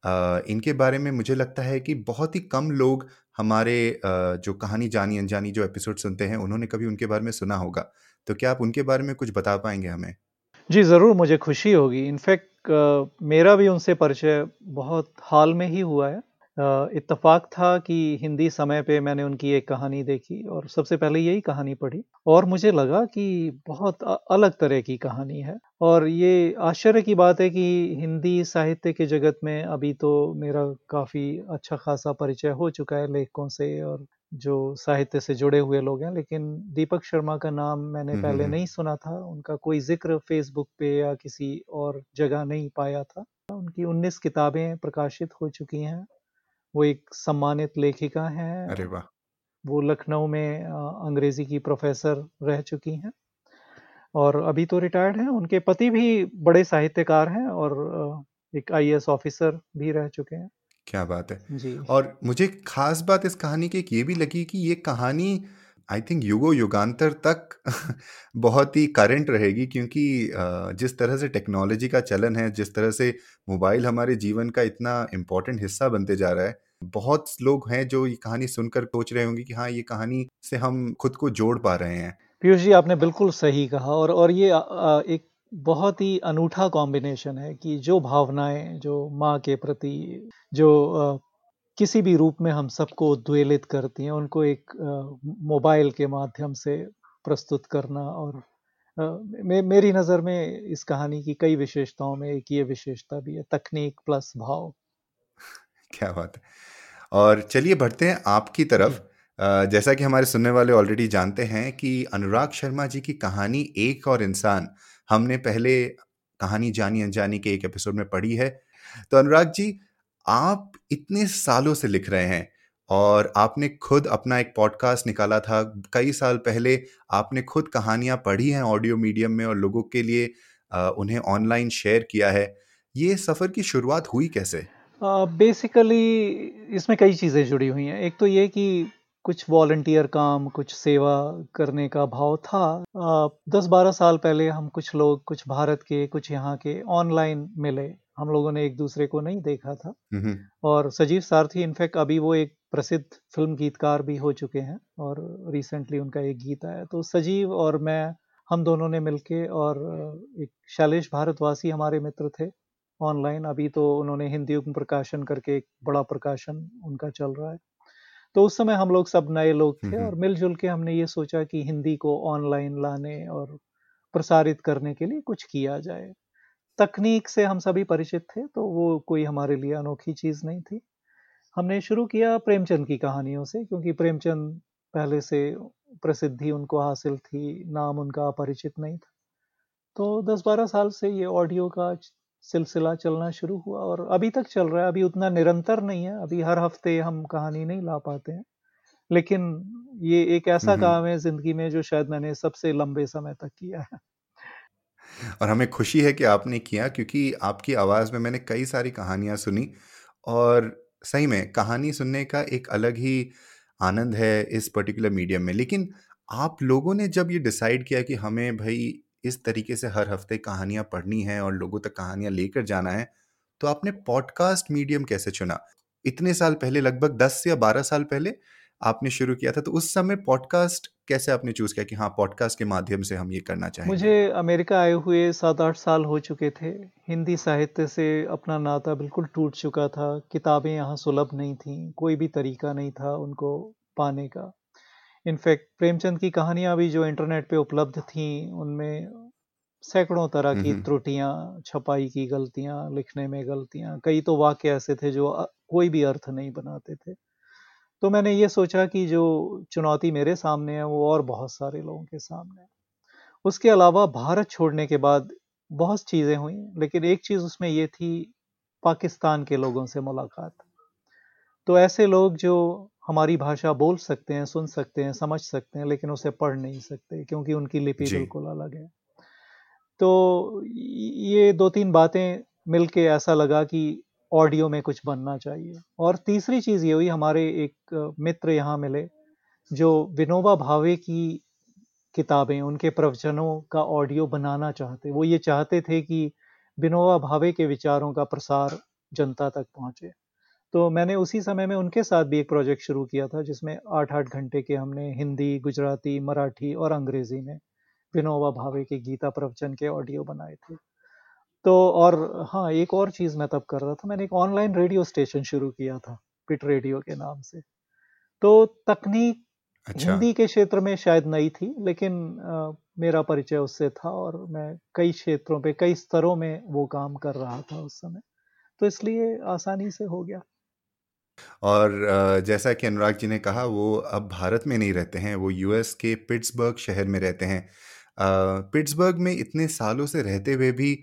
इनके 0.05 0.73
बारे 0.73 0.99
में 0.99 1.11
मुझे 1.13 1.35
लगता 1.35 1.63
है 1.63 1.81
कि 1.81 1.95
बहुत 2.07 2.35
ही 2.35 2.41
कम 2.49 2.71
लोग 2.73 3.07
हमारे 3.39 4.01
जो 4.05 4.53
कहानी 4.55 4.89
जानी 4.89 5.19
अनजानी 5.19 5.51
जो 5.51 5.65
एपिसोड 5.65 5.97
सुनते 5.97 6.25
हैं, 6.25 6.37
उन्होंने 6.37 6.67
कभी 6.67 6.87
उनके 6.87 7.07
बारे 7.07 7.25
में 7.25 7.33
सुना 7.33 7.57
होगा। 7.57 7.91
तो 8.27 8.35
क्या 8.35 8.51
आप 8.51 8.61
उनके 8.61 8.83
बारे 8.83 9.05
में 9.05 9.15
कुछ 9.15 9.31
बता 9.37 9.57
पाएँगे 9.57 9.89
हमें? 9.89 10.15
जी, 10.71 10.83
ज़रूर, 10.83 11.15
मुझे 11.17 11.37
खुशी 11.39 11.73
होगी। 11.73 12.07
इनफैक्ट 12.07 12.47
मेरा 13.23 13.55
भी 13.57 13.69
उनसे 13.69 13.95
परिचय 13.95 14.47
बहुत 14.63 15.13
हाल 15.23 15.55
में 15.55 15.67
ही 15.67 15.81
हुआ 15.81 16.09
है। 16.09 16.21
इत्तेफाक 16.59 17.47
था 17.53 17.77
कि 17.79 17.95
हिंदी 18.23 18.49
समय 18.51 18.83
पे 18.83 18.99
मैंने 19.01 19.23
उनकी 19.23 19.51
एक 19.53 19.67
कहानी 19.69 20.03
देखी 20.03 20.43
और 20.47 20.67
सबसे 20.69 20.97
पहले 20.97 21.19
यही 21.21 21.41
कहानी 21.41 21.75
पढ़ी। 21.75 22.03
और 22.27 22.45
मुझे 22.45 22.71
लगा 22.73 23.05
कि 23.07 23.51
बहुत 23.69 24.03
अलग 24.31 24.53
तरह 24.53 24.81
की 24.81 24.97
कहानी 24.99 25.41
है। 25.41 25.57
और 25.81 26.07
ये 26.09 26.55
आश्चर्य 26.61 27.03
की 27.03 27.15
बात 27.15 27.41
है 27.41 27.49
कि 27.51 27.97
हिंदी 28.01 28.43
साहित्य 28.45 28.93
के 28.93 29.07
जगत 29.07 29.39
में 29.45 29.63
अभी 29.65 29.93
तो 29.95 30.13
मेरा 30.37 30.65
काफ़ी 30.91 31.27
अच्छा 31.51 31.77
खासा 31.77 32.13
परिचय 32.15 32.49
हो 32.51 32.71
चुका 32.71 32.97
है 32.97 33.13
लेखकों 33.13 33.49
से 33.49 33.81
और 33.83 34.05
जो 34.37 34.75
साहित्य 34.77 35.21
से 35.21 35.35
जुड़े 35.35 35.59
हुए 35.59 35.81
लोग 35.81 36.03
हैं। 36.03 36.15
लेकिन 36.15 36.51
दीपक 36.75 37.05
शर्मा 37.05 37.37
का 37.37 37.51
नाम 37.51 37.81
मैंने 37.95 38.17
पहले 38.17 38.47
नहीं 38.47 38.67
सुना 38.67 38.97
था। 38.97 39.19
उनका 39.27 39.57
कोई 39.59 39.81
ज़िक्र 39.83 40.19
फेसबुक 40.19 40.69
पे 40.79 40.97
या 40.99 41.15
किसी 41.15 41.59
और 41.75 42.03
जगह 42.17 42.45
नहीं 42.45 42.69
पाया 42.77 43.03
था। 43.05 43.25
उनकी 43.49 43.85
19 43.85 44.19
किताबें 44.19 44.77
प्रकाशित 44.79 45.29
हो 45.43 45.49
चुकी 45.51 45.83
हैं। 45.83 46.07
वो 46.79 46.85
एक 46.85 47.15
सम्मानित 47.15 47.79
लेखिका 47.79 48.29
हैं। 48.29 48.69
अरे 48.69 48.85
वाह। 48.85 49.03
वो 49.67 49.81
लखनऊ 49.81 50.27
में 50.27 50.65
अंग्रेज़ी 50.65 51.47
की 51.47 51.59
प्रोफेसर 51.59 52.27
रह 52.43 52.61
चुकी 52.61 52.95
हैं 52.95 53.13
और 54.15 54.43
अभी 54.43 54.67
तो 54.67 54.79
रिटायर्ड 54.79 55.17
हैं। 55.17 55.29
उनके 55.29 55.59
पति 55.59 55.91
भी 55.91 56.25
बड़े 56.49 56.65
साहित्यकार 56.65 57.29
हैं 57.29 57.47
और 57.47 57.75
एक 58.55 58.73
आईएएस 58.73 59.09
ऑफिसर 59.09 59.61
भी 59.77 59.93
रह 59.93 60.09
चुके 60.09 60.37
हैं। 60.37 60.49
क्या 60.87 61.05
बात 61.05 61.31
है। 61.31 61.59
जी। 61.59 61.79
और 61.89 62.19
मुझे 62.25 62.47
खास 62.67 63.01
बात 63.01 63.27
इस 63.27 63.35
कहानी 63.35 63.69
की 63.69 63.85
ये 63.93 64.03
भी 64.03 64.15
लगी 64.15 64.45
कि 64.45 64.59
ये 64.59 64.75
कहानी 64.75 65.45
आई 65.89 66.01
थिंक 66.01 66.25
युगो 66.25 66.53
युगांतर 66.53 67.13
तक 67.27 67.49
बहुत 68.37 68.77
ही 68.77 68.87
करंट 68.87 69.31
रहेगी 69.31 69.67
क्योंकि 69.67 70.33
जिस 70.75 70.99
तरह 70.99 71.17
से 71.17 71.29
टेक्नोलॉजी 71.29 71.89
का 71.89 72.01
चलन 72.01 72.37
है 72.37 72.51
जिस 72.51 72.75
तरह 72.75 72.91
से 72.91 73.19
मोबाइल 73.49 73.87
हमारे 73.87 74.17
जीवन 74.17 74.51
का 74.51 74.63
इतना 74.63 75.07
इम्पोर्टेंट 75.15 75.61
हिस्सा 75.63 75.89
बनते 75.89 76.17
जा 76.17 76.31
रहा 76.31 76.45
है 76.45 76.68
बहुत 76.83 77.25
लोग 77.43 77.71
हैं 77.71 77.87
जो 77.89 78.07
ये 78.07 78.15
कहानी 78.15 78.47
सुनकर 78.47 78.85
सोच 78.85 79.13
रहे 79.13 79.25
होंगे 79.25 79.43
कि 79.43 79.55
हाँ 79.55 79.71
ये 79.71 79.83
कहानी 79.83 80.27
से 80.43 80.57
हम 80.57 80.93
खुद 80.95 81.17
को 81.17 81.31
जोड़ 81.31 81.59
पा 81.59 81.75
रहे 81.75 81.97
हैं। 81.97 82.17
पीयूष 82.43 82.61
जी 82.61 82.73
आपने 82.73 82.97
बिल्कुल 82.97 83.31
सही 83.31 83.67
कहा 83.69 83.93
और 83.93 84.11
और 84.11 84.31
ये 84.31 84.49
एक 85.15 85.27
बहुत 85.53 86.01
ही 86.01 86.19
अनूठा 86.19 86.69
कॉम्बिनेशन 86.69 87.39
है 87.39 87.55
कि 87.55 87.79
जो 87.79 88.01
भावनाएँ 88.01 88.79
जो 88.79 89.09
माँ 89.11 89.39
के 89.39 89.57
प्रति 89.57 90.31
जो 90.55 91.21
किसी 91.79 92.03
भी 92.03 92.17
रूप 92.17 92.37
में 92.41 92.51
हम 92.53 92.69
सबको 92.69 93.11
उद्वेलित 93.13 93.65
करती 93.65 94.05
हैं 94.05 94.11
उनको 94.11 94.45
एक 94.45 94.73
मोबाइल 95.43 95.91
के 95.91 96.07
माध्यम 96.07 96.53
से 96.53 96.77
प्रस्तुत 97.25 97.67
करना 97.67 98.01
और 98.01 98.43
मे, 98.97 99.63
मेरी 99.63 99.93
नज़र 99.93 100.21
में 100.21 100.61
इस 100.63 100.85
कहानी 100.85 101.23
की 101.23 101.35
कई 101.35 101.57
विशेषताओं 101.57 102.17
में 102.17 102.31
एक 102.31 102.53
ये 102.53 102.63
विशेषता 102.63 103.21
भी 103.21 103.35
है 103.35 103.43
तकनीक 103.53 104.01
प्लस 104.07 104.33
भाव। 104.37 104.73
क्या 105.95 106.11
बात 106.13 106.37
है। 106.37 106.43
और 107.13 107.41
चलिए 107.43 107.75
बढ़ते 107.75 108.09
हैं 108.09 108.23
आपकी 108.27 108.65
तरफ़। 108.65 109.01
जैसा 109.71 109.95
कि 109.95 110.05
हमारे 110.05 110.27
सुनने 110.27 110.51
वाले 110.51 110.73
ऑलरेडी 110.73 111.09
जानते 111.09 111.45
हैं 111.45 111.73
कि 111.73 112.05
अनुराग 112.05 112.51
शर्मा 112.51 112.87
जी 112.87 113.01
की 113.01 113.13
कहानी 113.13 113.61
एक 113.77 114.09
और 114.09 114.23
इंसान 114.23 114.69
हमने 115.11 115.37
पहले 115.37 115.85
कहानी 116.41 116.71
जानी 116.71 117.03
अनजानी 117.03 117.39
के 117.39 117.53
एक 117.55 117.65
एपिसोड 117.65 117.95
में 117.95 118.09
पढ़ी 118.09 118.35
है। 118.35 118.49
तो 119.11 119.17
अनुराग 119.17 119.53
जी 119.53 119.81
आप 120.27 120.73
इतने 120.91 121.27
सालों 121.27 121.75
से 121.75 121.89
लिख 121.89 122.11
रहे 122.11 122.27
हैं 122.27 122.49
और 122.91 123.33
आपने 123.37 123.69
खुद 123.83 124.07
अपना 124.07 124.39
एक 124.39 124.53
पॉडकास्ट 124.57 125.07
निकाला 125.07 125.41
था। 125.41 125.63
कई 125.93 126.13
साल 126.13 126.37
पहले 126.37 126.83
आपने 127.13 127.43
खुद 127.43 127.69
कहानियाँ 127.69 128.17
पढ़ी 128.17 128.51
हैं 128.51 128.63
ऑडियो 128.63 128.97
मीडियम 128.97 129.33
में 129.33 129.45
और 129.47 129.57
लोगों 129.57 129.83
के 129.83 130.03
लिए 130.03 130.27
उन्हें 130.99 131.19
ऑनलाइन 131.19 131.69
शेयर 131.71 132.09
किया 132.11 132.31
है। 132.31 132.57
ये 132.97 133.17
सफ़र 133.17 133.49
की 133.49 133.63
शुरुआत 133.63 134.09
हुई 134.15 134.29
कैसे? 134.29 134.67
बेसिकली 135.01 136.27
इसमें 136.77 136.97
कई 136.99 137.15
चीज़ें 137.15 137.45
जुड़ी 137.47 137.67
हुई 137.69 137.85
हैं। 137.85 138.01
एक 138.01 138.17
तो 138.21 138.27
ये 138.27 138.47
कि 138.49 138.91
कुछ 139.25 139.45
वॉलंटियर 139.51 140.07
काम 140.07 140.49
कुछ 140.49 140.73
सेवा 140.75 141.15
करने 141.55 141.89
का 141.89 142.05
भाव 142.07 142.37
था। 142.37 142.85
दस 143.49 143.67
बारह 143.67 143.91
साल 143.93 144.17
पहले 144.19 144.49
हम 144.49 144.69
कुछ 144.69 144.95
लोग 144.95 145.23
कुछ 145.25 145.43
भारत 145.49 145.83
के 145.83 146.07
कुछ 146.07 146.31
यहाँ 146.31 146.57
के 146.57 146.81
ऑनलाइन 146.93 147.49
मिले। 147.59 147.87
हम 148.19 148.29
लोगों 148.29 148.53
ने 148.53 148.65
एक 148.67 148.77
दूसरे 148.77 149.07
को 149.07 149.21
नहीं 149.21 149.41
देखा 149.43 149.75
था। 149.75 149.93
और 150.65 150.91
सजीव 150.91 151.21
सारथी 151.21 151.63
इनफैक्ट 151.63 151.97
अभी 151.97 152.19
वो 152.19 152.35
एक 152.35 152.55
प्रसिद्ध 152.73 153.05
फ़िल्म 153.35 153.55
गीतकार 153.57 154.03
भी 154.03 154.17
हो 154.17 154.33
चुके 154.33 154.59
हैं 154.61 154.79
और 154.99 155.21
रिसेंटली 155.55 155.99
उनका 155.99 156.21
एक 156.21 156.39
गीत 156.39 156.65
आया। 156.65 156.85
तो 156.85 157.03
सजीव 157.05 157.53
और 157.55 157.79
मैं 157.81 158.15
हम 158.49 158.65
दोनों 158.65 158.89
ने 158.89 159.01
मिलके 159.01 159.47
और 159.47 159.79
एक 160.43 160.51
शैलेश 160.77 161.09
भारतवासी 161.13 161.71
हमारे 161.71 162.01
मित्र 162.01 162.29
थे। 162.41 162.51
ऑनलाइन 163.01 163.45
अभी 163.45 163.69
तो 163.69 163.85
उन्होंने 164.01 164.29
हिंदी 164.29 164.57
उपम 164.57 164.73
प्रकाशन 164.73 165.23
करके 165.23 165.57
एक 165.57 165.67
बड़ा 165.85 166.03
प्रकाशन 166.03 166.69
उनका 166.85 167.11
चल 167.11 167.35
रहा 167.35 167.51
है। 167.53 167.59
तो 168.37 168.45
उस 168.45 168.57
समय 168.57 168.75
हम 168.75 168.91
लोग 168.91 169.09
सब 169.09 169.27
नए 169.31 169.53
लोग 169.53 169.79
थे 169.85 169.99
और 169.99 170.15
मिलजुल 170.17 170.57
के 170.57 170.69
हमने 170.69 170.95
ये 170.95 171.07
सोचा 171.07 171.45
कि 171.45 171.63
हिंदी 171.65 171.97
को 171.97 172.19
ऑनलाइन 172.31 172.83
लाने 172.83 173.27
और 173.29 173.57
प्रसारित 174.15 174.61
करने 174.61 174.95
के 174.95 175.07
लिए 175.07 175.21
कुछ 175.23 175.45
किया 175.45 175.79
जाए। 175.81 176.13
तकनीक 176.79 177.29
से 177.29 177.45
हम 177.45 177.59
सभी 177.59 177.85
परिचित 177.85 178.27
थे 178.31 178.47
तो 178.47 178.65
वो 178.67 178.99
कोई 179.07 179.25
हमारे 179.25 179.57
लिए 179.57 179.75
अनोखी 179.75 180.13
चीज़ 180.15 180.47
नहीं 180.47 180.61
थी। 180.63 180.81
हमने 181.57 181.81
शुरू 181.81 182.07
किया 182.07 182.37
प्रेमचंद 182.39 182.87
की 182.87 182.99
कहानियों 182.99 183.45
से 183.45 183.65
क्योंकि 183.65 183.93
प्रेमचंद 183.93 184.61
पहले 184.95 185.21
से 185.21 185.41
प्रसिद्धि 186.03 186.51
उनको 186.51 186.81
हासिल 186.81 187.17
थी 187.19 187.65
नाम 187.73 187.99
उनका 187.99 188.27
अपरिचित 188.29 188.79
नहीं 188.79 188.97
था। 188.99 189.11
तो 189.97 190.23
10-12 190.25 190.67
साल 190.67 190.91
से 190.91 191.11
ये 191.11 191.25
ऑडियो 191.25 191.69
का 191.69 191.95
सिलसिला 192.45 192.95
चलना 192.97 193.31
शुरू 193.33 193.59
हुआ 193.61 193.81
और 193.83 194.07
अभी 194.13 194.31
तक 194.31 194.47
चल 194.49 194.69
रहा 194.69 194.83
है। 194.83 194.89
अभी 194.89 195.03
उतना 195.05 195.29
निरंतर 195.31 195.83
नहीं 195.83 196.05
है। 196.05 196.15
अभी 196.23 196.41
हर 196.43 196.59
हफ़्ते 196.61 196.99
हम 197.01 197.25
कहानी 197.29 197.65
नहीं 197.65 197.83
ला 197.83 197.99
पाते 198.07 198.33
हैं। 198.33 198.45
लेकिन 199.11 199.51
ये 200.05 200.25
एक 200.37 200.49
ऐसा 200.51 200.77
काम 200.79 201.07
है 201.07 201.19
ज़िंदगी 201.21 201.53
में 201.55 201.69
जो 201.71 201.83
शायद 201.85 202.09
मैंने 202.11 202.35
सबसे 202.37 202.73
लंबे 202.75 203.07
समय 203.09 203.35
तक 203.37 203.51
किया 203.59 203.81
है। 203.85 203.99
और 205.43 205.49
हमें 205.49 205.69
खुशी 205.71 206.01
है 206.01 206.13
कि 206.13 206.25
आपने 206.25 206.59
किया 206.61 206.89
क्योंकि 206.89 207.33
आपकी 207.43 207.75
आवाज़ 207.77 208.13
में 208.13 208.19
मैंने 208.19 208.39
कई 208.41 208.65
सारी 208.65 208.91
कहानियाँ 208.91 209.37
सुनी 209.37 209.69
और 210.27 210.71
सही 211.05 211.27
में 211.27 211.53
कहानी 211.53 211.93
सुनने 211.93 212.25
का 212.25 212.41
एक 212.53 212.69
अलग 212.71 212.97
ही 212.99 213.15
आनंद 213.81 214.15
है 214.15 214.43
इस 214.53 214.69
पर्टिकुलर 214.69 215.11
मीडियम 215.11 215.43
में। 215.43 215.53
लेकिन 215.53 215.89
आप 216.35 216.57
लोगों 216.63 216.95
ने 216.95 217.09
जब 217.09 217.31
ये 217.31 217.39
डिसाइड 217.39 217.87
किया 217.89 218.03
कि 218.03 218.15
हमें 218.17 218.57
भाई 218.57 218.93
इस 219.25 219.43
तरीके 219.45 219.77
से 219.77 219.89
हर 219.89 220.11
हफ़्ते 220.11 220.37
कहानियाँ 220.39 220.85
पढ़नी 220.85 221.21
है 221.23 221.41
और 221.43 221.55
लोगों 221.55 221.81
तक 221.81 221.97
कहानियाँ 221.97 222.33
लेकर 222.33 222.63
जाना 222.65 222.91
है 222.91 223.11
तो 223.61 223.67
आपने 223.67 223.91
पॉडकास्ट 224.07 224.71
मीडियम 224.71 225.05
कैसे 225.05 225.31
चुना? 225.31 225.59
इतने 226.05 226.35
साल 226.35 226.55
पहले, 226.55 226.81
लगभग 226.81 227.17
दस 227.19 227.43
या 227.47 227.57
बारह 227.57 227.83
साल 227.83 228.03
पहले 228.03 228.35
आपने 228.83 229.11
शुरू 229.11 229.35
किया 229.35 229.53
था 229.53 229.61
तो 229.61 229.71
उस 229.71 229.93
समय 229.95 230.17
पॉडकास्ट 230.17 230.87
कैसे 231.09 231.33
आपने 231.33 231.53
चूज़ 231.53 231.75
किया 231.75 231.85
कि 231.85 231.95
हाँ 231.95 232.09
पॉडकास्ट 232.09 232.59
के 232.59 232.65
माध्यम 232.65 233.03
से 233.03 233.17
हम 233.17 233.33
ये 233.33 233.41
करना 233.41 233.69
चाहेंगे? 233.69 233.93
मुझे 233.93 234.31
अमेरिका 234.31 234.81
आए 234.81 234.93
हुए 234.93 235.33
सात 235.33 235.61
आठ 235.61 235.77
साल 235.77 236.05
हो 236.05 236.19
चुके 236.19 236.51
थे। 236.51 236.69
हिंदी 237.09 237.37
साहित्य 237.37 237.87
से 237.87 238.27
अपना 238.31 238.59
नाता 238.59 238.95
बिल्कुल 238.95 239.27
टूट 239.35 239.55
चुका 239.55 239.89
था, 239.89 240.19
किताबें 240.33 240.75
यहाँ 240.75 240.97
सुलभ 240.97 241.29
नहीं 241.35 241.55
थी, 241.57 241.93
कोई 241.97 242.17
भी 242.17 242.29
तरीका 242.29 242.73
नहीं 242.73 242.91
था 242.91 243.17
उनको 243.17 243.59
पाने 243.97 244.29
का। 244.29 244.53
इनफैक्ट 245.27 245.69
प्रेमचंद 245.79 246.19
की 246.19 246.31
कहानियाँ 246.33 246.77
भी 246.77 246.89
जो 246.91 247.05
इंटरनेट 247.07 247.49
पे 247.51 247.57
उपलब्ध 247.57 247.99
थीं 248.05 248.51
उनमें 248.61 249.11
सैकड़ों 249.85 250.29
तरह 250.29 250.55
की 250.57 250.75
त्रुटियाँ 250.77 251.31
छपाई 251.67 252.09
की 252.11 252.27
गलतियाँ 252.29 252.79
लिखने 252.95 253.27
में 253.29 253.43
गलतियाँ 253.49 253.99
कई 254.05 254.21
तो 254.23 254.37
वाक्य 254.37 254.71
ऐसे 254.73 254.95
थे 254.97 255.11
जो 255.13 255.31
कोई 255.69 255.89
भी 255.89 256.03
अर्थ 256.05 256.29
नहीं 256.31 256.51
बनाते 256.53 256.95
थे। 256.97 257.15
तो 258.03 258.11
मैंने 258.11 258.33
ये 258.35 258.49
सोचा 258.51 258.87
कि 258.89 259.07
जो 259.07 259.23
चुनौती 259.73 260.11
मेरे 260.13 260.37
सामने 260.37 260.77
है 260.77 260.85
वो 260.87 261.07
और 261.11 261.23
बहुत 261.25 261.53
सारे 261.53 261.83
लोगों 261.83 262.05
के 262.05 262.19
सामने 262.21 262.63
है। 262.63 262.69
उसके 263.45 263.71
अलावा 263.71 264.07
भारत 264.15 264.51
छोड़ने 264.51 264.87
के 264.87 264.97
बाद 265.01 265.31
बहुत 265.71 266.05
चीज़ें 266.05 266.37
हुई 266.37 266.55
लेकिन 266.79 267.05
एक 267.07 267.25
चीज़ 267.25 267.43
उसमें 267.43 267.69
ये 267.71 267.87
थी 267.89 268.11
पाकिस्तान 268.83 269.45
के 269.45 269.57
लोगों 269.59 269.87
से 269.87 270.01
मुलाकात। 270.03 270.53
तो 271.69 271.79
ऐसे 271.79 272.07
लोग 272.07 272.37
जो 272.37 272.55
हमारी 273.07 273.37
भाषा 273.37 273.73
बोल 273.73 273.97
सकते 273.97 274.35
हैं 274.35 274.45
सुन 274.45 274.67
सकते 274.67 275.03
हैं 275.05 275.13
समझ 275.13 275.41
सकते 275.41 275.79
हैं 275.79 275.87
लेकिन 275.87 276.11
उसे 276.11 276.31
पढ़ 276.33 276.57
नहीं 276.59 276.79
सकते 276.81 277.25
क्योंकि 277.25 277.53
उनकी 277.53 277.81
लिपि 277.81 278.05
बिल्कुल 278.05 278.47
अलग 278.47 278.75
है। 278.75 278.87
तो 280.01 280.63
ये 280.65 281.53
दो 281.53 281.69
तीन 281.71 281.91
बातें 281.93 282.41
मिलके 282.69 283.05
ऐसा 283.07 283.35
लगा 283.35 283.63
कि 283.65 283.81
ऑडियो 284.33 284.69
में 284.69 284.81
कुछ 284.83 285.01
बनना 285.07 285.37
चाहिए। 285.39 285.75
और 285.99 286.17
तीसरी 286.27 286.61
चीज़ 286.61 286.87
ये 286.87 286.93
हुई 286.93 287.09
हमारे 287.09 287.43
एक 287.65 288.15
मित्र 288.21 288.51
यहाँ 288.51 288.77
मिले 288.79 289.07
जो 289.71 289.91
विनोबा 290.19 290.55
भावे 290.57 290.95
की 290.97 291.41
किताबें 292.15 292.61
उनके 292.61 292.91
प्रवचनों 292.91 293.61
का 293.73 293.83
ऑडियो 293.97 294.27
बनाना 294.27 294.71
चाहते 294.73 295.11
वो 295.11 295.25
ये 295.25 295.39
चाहते 295.39 295.81
थे 295.81 296.01
कि 296.03 296.31
विनोबा 296.79 297.19
भावे 297.19 297.53
के 297.53 297.67
विचारों 297.67 298.13
का 298.13 298.25
प्रसार 298.25 298.79
जनता 299.13 299.49
तक 299.51 299.67
पहुँचे। 299.77 300.13
तो 300.75 300.89
मैंने 300.91 301.15
उसी 301.15 301.41
समय 301.43 301.67
में 301.67 301.75
उनके 301.77 302.03
साथ 302.03 302.25
भी 302.25 302.39
एक 302.41 302.49
प्रोजेक्ट 302.49 302.83
शुरू 302.83 303.05
किया 303.05 303.27
था 303.29 303.43
जिसमें 303.43 303.79
आठ 303.93 304.13
आठ 304.13 304.29
घंटे 304.29 304.63
के 304.63 304.75
हमने 304.75 305.11
हिंदी 305.15 305.59
गुजराती 305.61 306.19
मराठी 306.21 306.75
और 306.75 306.93
अंग्रेज़ी 306.93 307.41
में 307.41 307.59
विनोबा 308.15 308.51
भावे 308.53 308.85
के 308.85 308.99
गीता 309.01 309.31
प्रवचन 309.31 309.75
के 309.75 309.89
ऑडियो 309.89 310.25
बनाए 310.25 310.55
थे। 310.55 310.77
तो 311.65 311.75
और 311.93 312.17
हाँ 312.51 312.71
एक 312.73 312.95
और 312.95 313.11
चीज़ 313.11 313.39
मैं 313.39 313.49
तब 313.49 313.65
कर 313.71 313.81
रहा 313.81 313.95
था 313.95 314.09
मैंने 314.09 314.25
एक 314.25 314.33
ऑनलाइन 314.35 314.75
रेडियो 314.77 315.05
स्टेशन 315.05 315.43
शुरू 315.45 315.71
किया 315.71 315.99
था 315.99 316.19
पिट 316.49 316.65
रेडियो 316.65 317.01
के 317.01 317.15
नाम 317.17 317.41
से। 317.43 317.61
तो 318.43 318.67
तकनीक 318.89 319.45
अच्छा। 319.87 320.11
हिंदी 320.11 320.33
के 320.35 320.47
क्षेत्र 320.47 320.81
में 320.81 320.97
शायद 320.97 321.27
नई 321.27 321.51
थी 321.51 321.75
लेकिन 321.87 322.15
आ, 322.43 322.73
मेरा 323.01 323.23
परिचय 323.23 323.57
उससे 323.59 323.91
था 323.91 324.11
और 324.11 324.37
मैं 324.51 324.77
कई 324.95 325.13
क्षेत्रों 325.13 325.61
पे 325.63 325.73
कई 325.73 325.95
स्तरों 325.97 326.37
में 326.37 326.63
वो 326.67 326.87
काम 326.87 327.17
कर 327.17 327.35
रहा 327.35 327.61
था 327.63 327.81
उस 327.81 328.01
समय। 328.01 328.21
तो 328.81 328.87
इसलिए 328.87 329.39
आसानी 329.47 329.91
से 329.91 330.05
हो 330.05 330.23
गया। 330.25 330.43
और 331.63 332.43
जैसा 332.47 332.73
कि 332.73 332.87
अनुराग 332.87 333.19
जी 333.19 333.27
ने 333.27 333.39
कहा 333.39 333.65
वो 333.67 333.95
अब 333.97 334.29
भारत 334.33 334.65
में 334.67 334.79
नहीं 334.79 334.93
रहते 334.93 335.19
हैं 335.19 335.35
वो 335.37 335.51
यूएस 335.51 335.95
के 335.95 336.15
पिट्सबर्ग 336.29 336.77
शहर 336.79 337.07
में 337.07 337.21
रहते 337.21 337.47
हैं। 337.47 337.69
पिट्सबर्ग 338.73 339.19
में 339.19 339.33
इतने 339.33 339.69
सालों 339.69 340.07
से 340.07 340.23
रहते 340.23 340.55
हुए 340.55 340.73
भी 340.73 340.95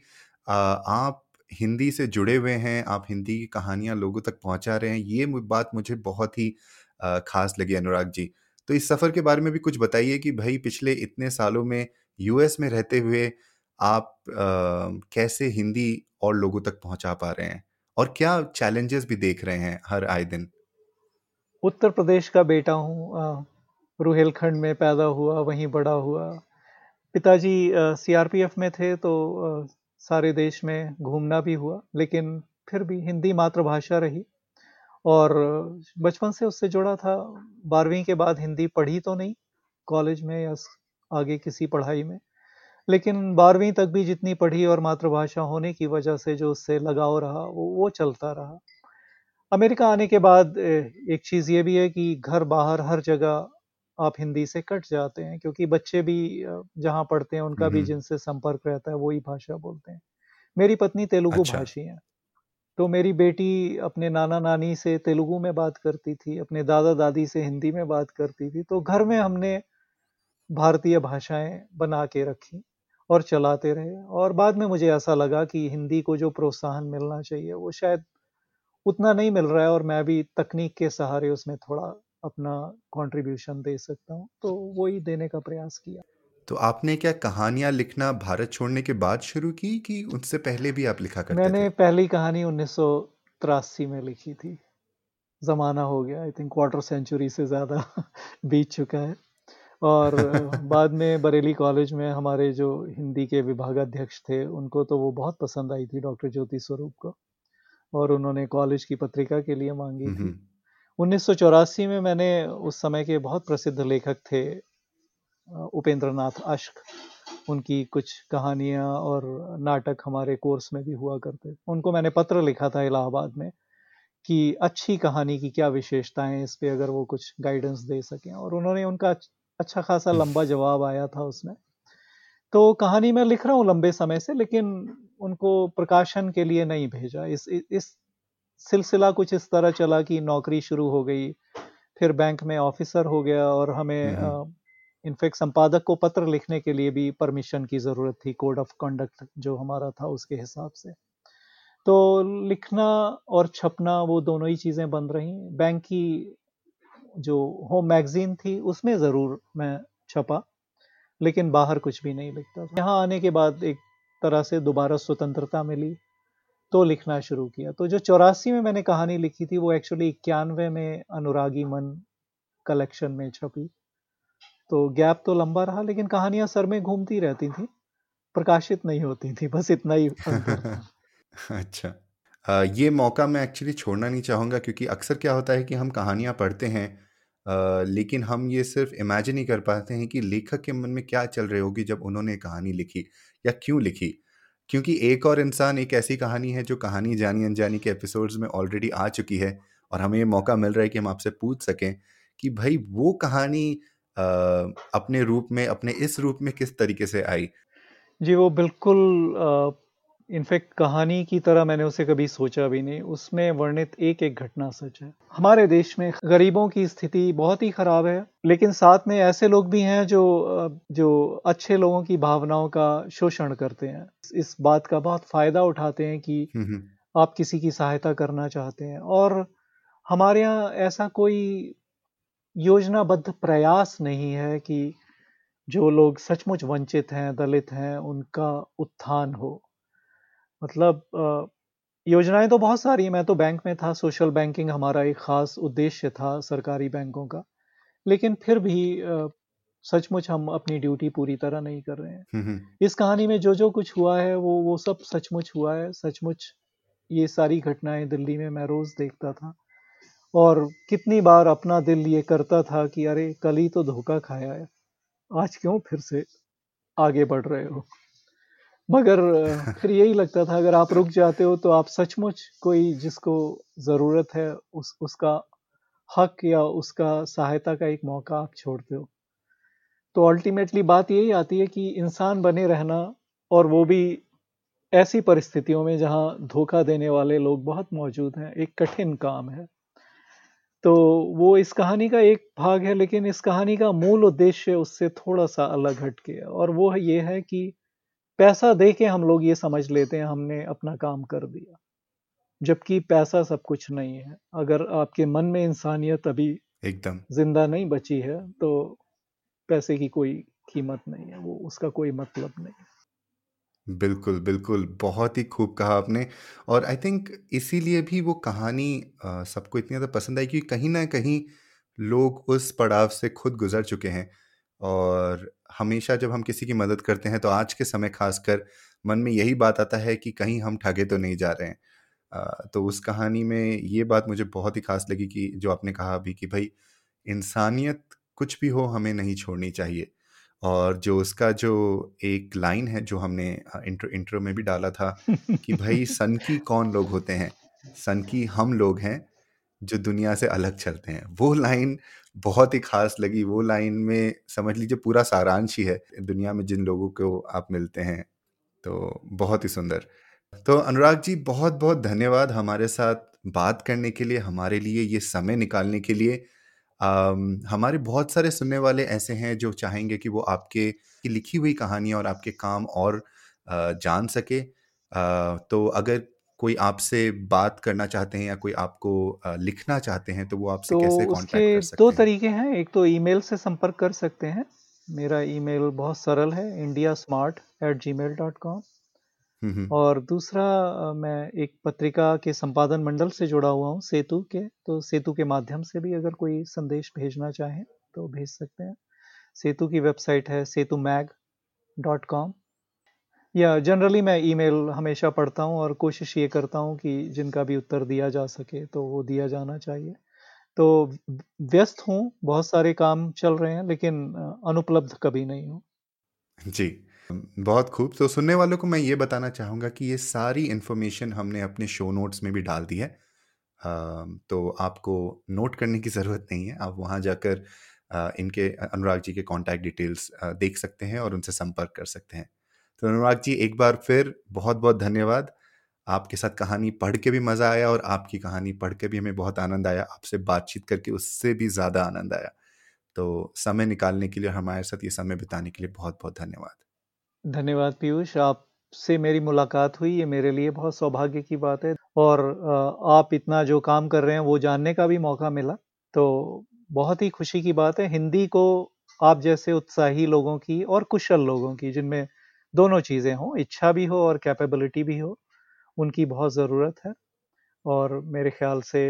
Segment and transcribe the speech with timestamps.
[0.48, 4.98] आप हिंदी से जुड़े हुए हैं आप हिंदी की कहानियाँ लोगों तक पहुँचा रहे हैं
[5.00, 6.50] ये बात मुझे बहुत ही
[7.28, 8.32] खास लगी अनुराग जी।
[8.70, 11.88] तो इस सफ़र के बारे में भी कुछ बताइए कि भाई पिछले इतने सालों में
[12.20, 13.28] यूएस में रहते हुए
[13.80, 14.34] आप आ,
[15.14, 15.92] कैसे हिंदी
[16.24, 17.65] और लोगों तक पहुँचा पा रहे हैं?
[17.98, 20.48] और क्या चैलेंजेस भी देख रहे हैं हर आए दिन?
[21.64, 23.46] उत्तर प्रदेश का बेटा हूँ
[24.00, 26.28] रुहेलखंड में पैदा हुआ वहीं बड़ा हुआ।
[27.16, 29.68] पिताजी सीआरपीएफ में थे तो आ,
[30.02, 34.24] सारे देश में घूमना भी हुआ लेकिन फिर भी हिंदी मातृभाषा रही।
[35.06, 35.34] और
[36.00, 37.16] बचपन से उससे जुड़ा था।
[37.66, 39.34] बारहवीं के बाद हिंदी पढ़ी तो नहीं
[39.88, 40.54] कॉलेज में या
[41.12, 42.18] आगे किसी पढ़ाई में।
[42.88, 47.18] लेकिन बारहवीं तक भी जितनी पढ़ी और मातृभाषा होने की वजह से जो उससे लगाव
[47.20, 48.60] रहा वो वो चलता रहा।
[49.52, 53.48] अमेरिका आने के बाद एक चीज़ ये भी है कि घर बाहर हर जगह
[54.00, 56.18] आप हिंदी से कट जाते हैं क्योंकि बच्चे भी
[56.80, 60.02] जहाँ पढ़ते हैं उनका भी जिनसे संपर्क रहता है वही भाषा बोलते हैं।
[60.58, 61.98] मेरी पत्नी तेलुगु अच्छा। भाषी है
[62.78, 67.26] तो मेरी बेटी अपने नाना नानी से तेलुगु में बात करती थी अपने दादा दादी
[67.28, 69.58] से हिंदी में बात करती थी तो घर में हमने
[70.50, 72.64] भारतीय भाषाएँ बना के रखी।
[73.10, 77.22] और चलाते रहे। और बाद में मुझे ऐसा लगा कि हिंदी को जो प्रोत्साहन मिलना
[77.24, 78.04] चाहिए वो शायद
[78.86, 81.88] उतना नहीं मिल रहा है और मैं भी तकनीक के सहारे उसमें थोड़ा
[82.24, 82.58] अपना
[82.94, 86.02] कंट्रीब्यूशन दे सकता हूँ। तो वही देने का प्रयास किया।
[86.48, 90.86] तो आपने क्या कहानियाँ लिखना भारत छोड़ने के बाद शुरू की कि उससे पहले भी
[90.86, 91.70] आप लिखा करते मैंने थे?
[91.72, 92.76] पहली कहानी उन्नीस
[93.82, 94.58] में लिखी थी।
[95.42, 97.78] ज़माना हो गया आई थिंक क्वार्टर सेंचुरी से ज़्यादा
[98.46, 99.16] बीत चुका है।
[99.82, 100.16] और
[100.64, 105.38] बाद में बरेली कॉलेज में हमारे जो हिंदी के विभागाध्यक्ष थे उनको तो वो बहुत
[105.42, 107.16] पसंद आई थी डॉक्टर ज्योति स्वरूप को।
[107.94, 110.34] और उन्होंने कॉलेज की पत्रिका के लिए मांगी थी।
[111.00, 114.44] उन्नीस सौ चौरासी में मैंने उस समय के बहुत प्रसिद्ध लेखक थे
[115.74, 116.80] उपेंद्र नाथ अश्क।
[117.50, 119.26] उनकी कुछ कहानियाँ और
[119.60, 123.52] नाटक हमारे कोर्स में भी हुआ करते। उनको मैंने पत्र लिखा था इलाहाबाद में
[124.26, 128.54] कि अच्छी कहानी की क्या विशेषताएँ इस पे अगर वो कुछ गाइडेंस दे सकें। और
[128.54, 129.14] उन्होंने उनका
[129.60, 131.56] अच्छा खासा लंबा जवाब आया था उसमें।
[132.54, 134.66] तो कहानी मैं लिख रहा हूँ लंबे समय से लेकिन
[135.22, 137.96] उनको प्रकाशन के लिए नहीं भेजा। इस इस
[138.68, 141.32] सिलसिला कुछ इस तरह चला कि नौकरी शुरू हो गई
[142.02, 144.46] फिर बैंक में ऑफिसर हो गया और हमें
[145.06, 149.26] इनफैक्ट संपादक को पत्र लिखने के लिए भी परमिशन की ज़रूरत थी कोड ऑफ़ कंडक्ट
[149.38, 150.92] जो हमारा था उसके हिसाब से।
[151.88, 152.88] तो लिखना
[153.30, 156.04] और छपना वो दोनों ही चीज़ें बंद रही। बैंक की
[157.18, 160.42] जो होम मैगजीन थी उसमें ज़रूर मैं छपा
[161.22, 163.78] लेकिन बाहर कुछ भी नहीं लिखता था। यहाँ आने के बाद एक
[164.22, 165.96] तरह से दोबारा स्वतंत्रता मिली
[166.72, 170.70] तो लिखना शुरू किया। तो जो चौरासी में मैंने कहानी लिखी थी वो एक्चुअली इक्यानवे
[170.70, 172.02] में अनुरागी मन
[172.66, 173.68] कलेक्शन में छपी।
[174.70, 177.68] तो गैप तो लंबा रहा लेकिन कहानियाँ सर में घूमती रहती थी
[178.36, 180.10] प्रकाशित नहीं होती थी बस इतना ही
[181.52, 181.94] अच्छा।
[182.46, 185.90] आ, ये मौका मैं एक्चुअली छोड़ना नहीं चाहूँगा क्योंकि अक्सर क्या होता है कि हम
[185.90, 187.05] कहानियाँ पढ़ते हैं
[187.90, 191.26] लेकिन हम ये सिर्फ़ इमेजिन ही कर पाते हैं कि लेखक के मन में क्या
[191.28, 193.06] चल रही होगी जब उन्होंने कहानी लिखी
[193.46, 194.10] या क्यों लिखी।
[194.70, 198.48] क्योंकि एक और इंसान एक ऐसी कहानी है जो कहानी जानी अनजानी के एपिसोड्स में
[198.50, 199.60] ऑलरेडी आ चुकी है
[199.92, 201.96] और हमें ये मौका मिल रहा है कि हम आपसे पूछ सकें
[202.40, 203.72] कि भाई वो कहानी
[204.18, 207.50] अपने रूप में, अपने इस रूप में किस तरीके से आई?
[208.22, 208.98] जी, वो बिल्कुल
[210.30, 214.70] इनफैक्ट कहानी की तरह मैंने उसे कभी सोचा भी नहीं। उसमें वर्णित एक एक घटना
[214.70, 219.20] सच है। हमारे देश में गरीबों की स्थिति बहुत ही खराब है लेकिन साथ में
[219.20, 220.24] ऐसे लोग भी हैं जो
[220.92, 226.06] जो अच्छे लोगों की भावनाओं का शोषण करते हैं। इस बात का बहुत फ़ायदा उठाते
[226.06, 229.48] हैं कि हम्म, हम्म। आप किसी की सहायता करना चाहते हैं। और
[230.10, 231.74] हमारे यहाँ ऐसा कोई
[232.58, 234.94] योजनाबद्ध प्रयास नहीं है कि
[235.70, 239.62] जो लोग सचमुच वंचित हैं दलित हैं उनका उत्थान हो।
[240.66, 241.50] मतलब
[242.08, 246.10] योजनाएँ तो बहुत सारी मैं तो बैंक में था सोशल बैंकिंग हमारा एक खास उद्देश्य
[246.12, 247.44] था सरकारी बैंकों का।
[248.06, 248.78] लेकिन फिर भी
[249.86, 253.70] सचमुच हम अपनी ड्यूटी पूरी तरह नहीं कर रहे हैं। इस कहानी में जो जो
[253.72, 256.46] कुछ हुआ है वो वो सब सचमुच हुआ है। सचमुच
[257.12, 259.54] ये सारी घटनाएँ दिल्ली में मैं रोज देखता था।
[260.34, 264.54] और कितनी बार अपना दिल ये करता था कि अरे कल ही तो धोखा खाया
[264.54, 264.68] है।
[265.32, 266.24] आज क्यों फिर से
[266.98, 267.86] आगे बढ़ रहे हो?
[268.90, 269.20] मगर
[269.82, 273.36] फिर यही लगता था, अगर आप रुक जाते हो तो आप सचमुच कोई जिसको
[273.80, 275.42] ज़रूरत है, उस, उसका
[276.18, 279.08] हक या उसका सहायता का एक मौका आप छोड़ते हो।
[280.16, 283.14] तो अल्टीमेटली बात यही आती है कि इंसान बने रहना
[283.52, 284.22] और वो भी
[284.94, 289.66] ऐसी परिस्थितियों में जहाँ धोखा देने वाले लोग बहुत मौजूद हैं, एक कठिन काम है।
[290.84, 290.96] तो
[291.38, 295.46] वो इस कहानी का एक भाग है, लेकिन इस कहानी का मूल उद्देश्य उससे थोड़ा
[295.46, 297.74] सा अलग हटके और वो ये है कि
[298.40, 301.76] पैसा दे के हम लोग ये समझ लेते हैं हमने अपना काम कर दिया।
[302.62, 306.50] जबकि पैसा सब कुछ नहीं है। अगर आपके मन में इंसानियत अभी
[306.84, 308.72] एकदम। ज़िंदा नहीं बची है तो
[309.70, 310.34] पैसे की कोई
[310.70, 312.86] कीमत नहीं है वो उसका कोई मतलब नहीं है।
[313.88, 316.28] बिल्कुल बिल्कुल बहुत ही खूब कहा आपने।
[316.68, 318.88] और आई थिंक इसीलिए भी वो कहानी
[319.26, 321.42] सबको इतनी ज़्यादा पसंद आई कि कहीं ना कहीं
[321.98, 324.30] लोग उस पड़ाव से खुद गुजर चुके हैं।
[324.86, 328.66] और हमेशा जब हम किसी की मदद करते हैं तो आज के समय खासकर
[329.06, 331.78] मन में यही बात आता है कि कहीं हम ठगे तो नहीं जा रहे हैं।
[332.74, 336.16] तो उस कहानी में ये बात मुझे बहुत ही खास लगी कि जो आपने कहा
[336.16, 336.72] अभी कि भाई
[337.26, 338.04] इंसानियत
[338.36, 340.12] कुछ भी हो हमें नहीं छोड़नी चाहिए।
[340.64, 341.74] और जो उसका जो
[342.24, 343.50] एक लाइन है जो हमने
[343.88, 345.10] इंट्रो इंट्रो में भी डाला था
[345.66, 347.52] कि भाई सन की कौन लोग होते हैं?
[347.96, 349.26] सन की हम लोग हैं
[349.86, 351.98] जो दुनिया से अलग चलते हैं। वो लाइन
[352.38, 356.66] बहुत ही खास लगी। वो लाइन में समझ लीजिए पूरा सारांश ही है दुनिया में
[356.66, 358.24] जिन लोगों को आप मिलते हैं
[358.84, 360.08] तो बहुत ही सुंदर।
[360.68, 363.16] तो अनुराग जी बहुत बहुत धन्यवाद हमारे साथ
[363.50, 366.46] बात करने के लिए हमारे लिए ये समय निकालने के लिए।
[367.02, 367.32] आ,
[367.70, 371.74] हमारे बहुत सारे सुनने वाले ऐसे हैं जो चाहेंगे कि वो आपके की लिखी हुई
[371.76, 373.24] कहानियाँ और आपके काम और
[373.68, 374.62] आ, जान सके।
[375.12, 376.24] आ, तो अगर
[376.60, 379.14] कोई आपसे बात करना चाहते हैं या कोई आपको
[379.60, 382.16] लिखना चाहते हैं तो वो आपसे तो कैसे कांटेक्ट कर सकते दो हैं?
[382.18, 384.66] तरीके हैं। एक तो ईमेल से संपर्क कर सकते हैं।
[385.08, 388.82] मेरा ईमेल बहुत सरल है India smart at Gmail dot com
[389.62, 390.64] hmm, और दूसरा
[391.10, 395.34] अ, मैं एक पत्रिका के संपादन मंडल से जुड़ा हुआ हूँ सेतु के। तो सेतु
[395.34, 397.84] के माध्यम से भी अगर कोई संदेश भेजना चाहें
[398.16, 398.96] तो भेज सकते हैं।
[399.56, 401.30] सेतु की वेबसाइट है सेतु मैग
[401.98, 402.54] डॉट कॉम
[403.56, 407.76] या जनरली मैं ईमेल हमेशा पढ़ता हूँ और कोशिश ये करता हूँ कि जिनका भी
[407.78, 410.14] उत्तर दिया जा सके तो वो दिया जाना चाहिए।
[410.78, 410.88] तो
[411.64, 414.24] व्यस्त हूँ, बहुत सारे काम चल रहे हैं, लेकिन
[414.68, 415.82] अनुपलब्ध कभी नहीं हूँ।
[416.60, 416.88] जी।
[417.30, 421.62] बहुत खूब। तो सुनने वालों को मैं ये बताना चाहूँगा कि ये सारी इन्फॉर्मेशन हमने
[421.62, 423.08] अपने शो नोट्स में भी डाल दी है।
[424.50, 425.16] तो आपको
[425.52, 427.64] नोट करने की ज़रूरत नहीं है। आप वहाँ जाकर
[428.40, 432.50] इनके अनुराग जी के कॉन्टैक्ट डिटेल्स देख सकते हैं और उनसे संपर्क कर सकते हैं।
[433.02, 435.52] तो अनुराग जी, एक बार फिर बहुत बहुत धन्यवाद।
[436.08, 439.36] आपके साथ कहानी पढ़ के भी मज़ा आया और आपकी कहानी पढ़ के भी हमें
[439.36, 442.50] बहुत आनंद आया। आपसे बातचीत करके उससे भी ज़्यादा आनंद आया।
[443.16, 446.76] तो समय निकालने के लिए हमारे साथ ये समय बिताने के लिए बहुत बहुत धन्यवाद।
[447.44, 452.42] धन्यवाद पीयूष, आपसे मेरी मुलाकात हुई। ये मेरे लिए बहुत सौभाग्य की बात है और
[453.12, 455.74] आप इतना जो काम कर रहे हैं वो जानने का भी मौका मिला।
[456.14, 458.64] तो बहुत ही खुशी की बात है। हिंदी को
[459.20, 462.28] आप जैसे उत्साही लोगों की और कुशल लोगों की जिनमें
[462.76, 465.38] दोनों चीज़ें हों, इच्छा भी हो और कैपेबिलिटी भी हो,
[465.98, 467.14] उनकी बहुत ज़रूरत है
[467.86, 469.02] और मेरे ख्याल से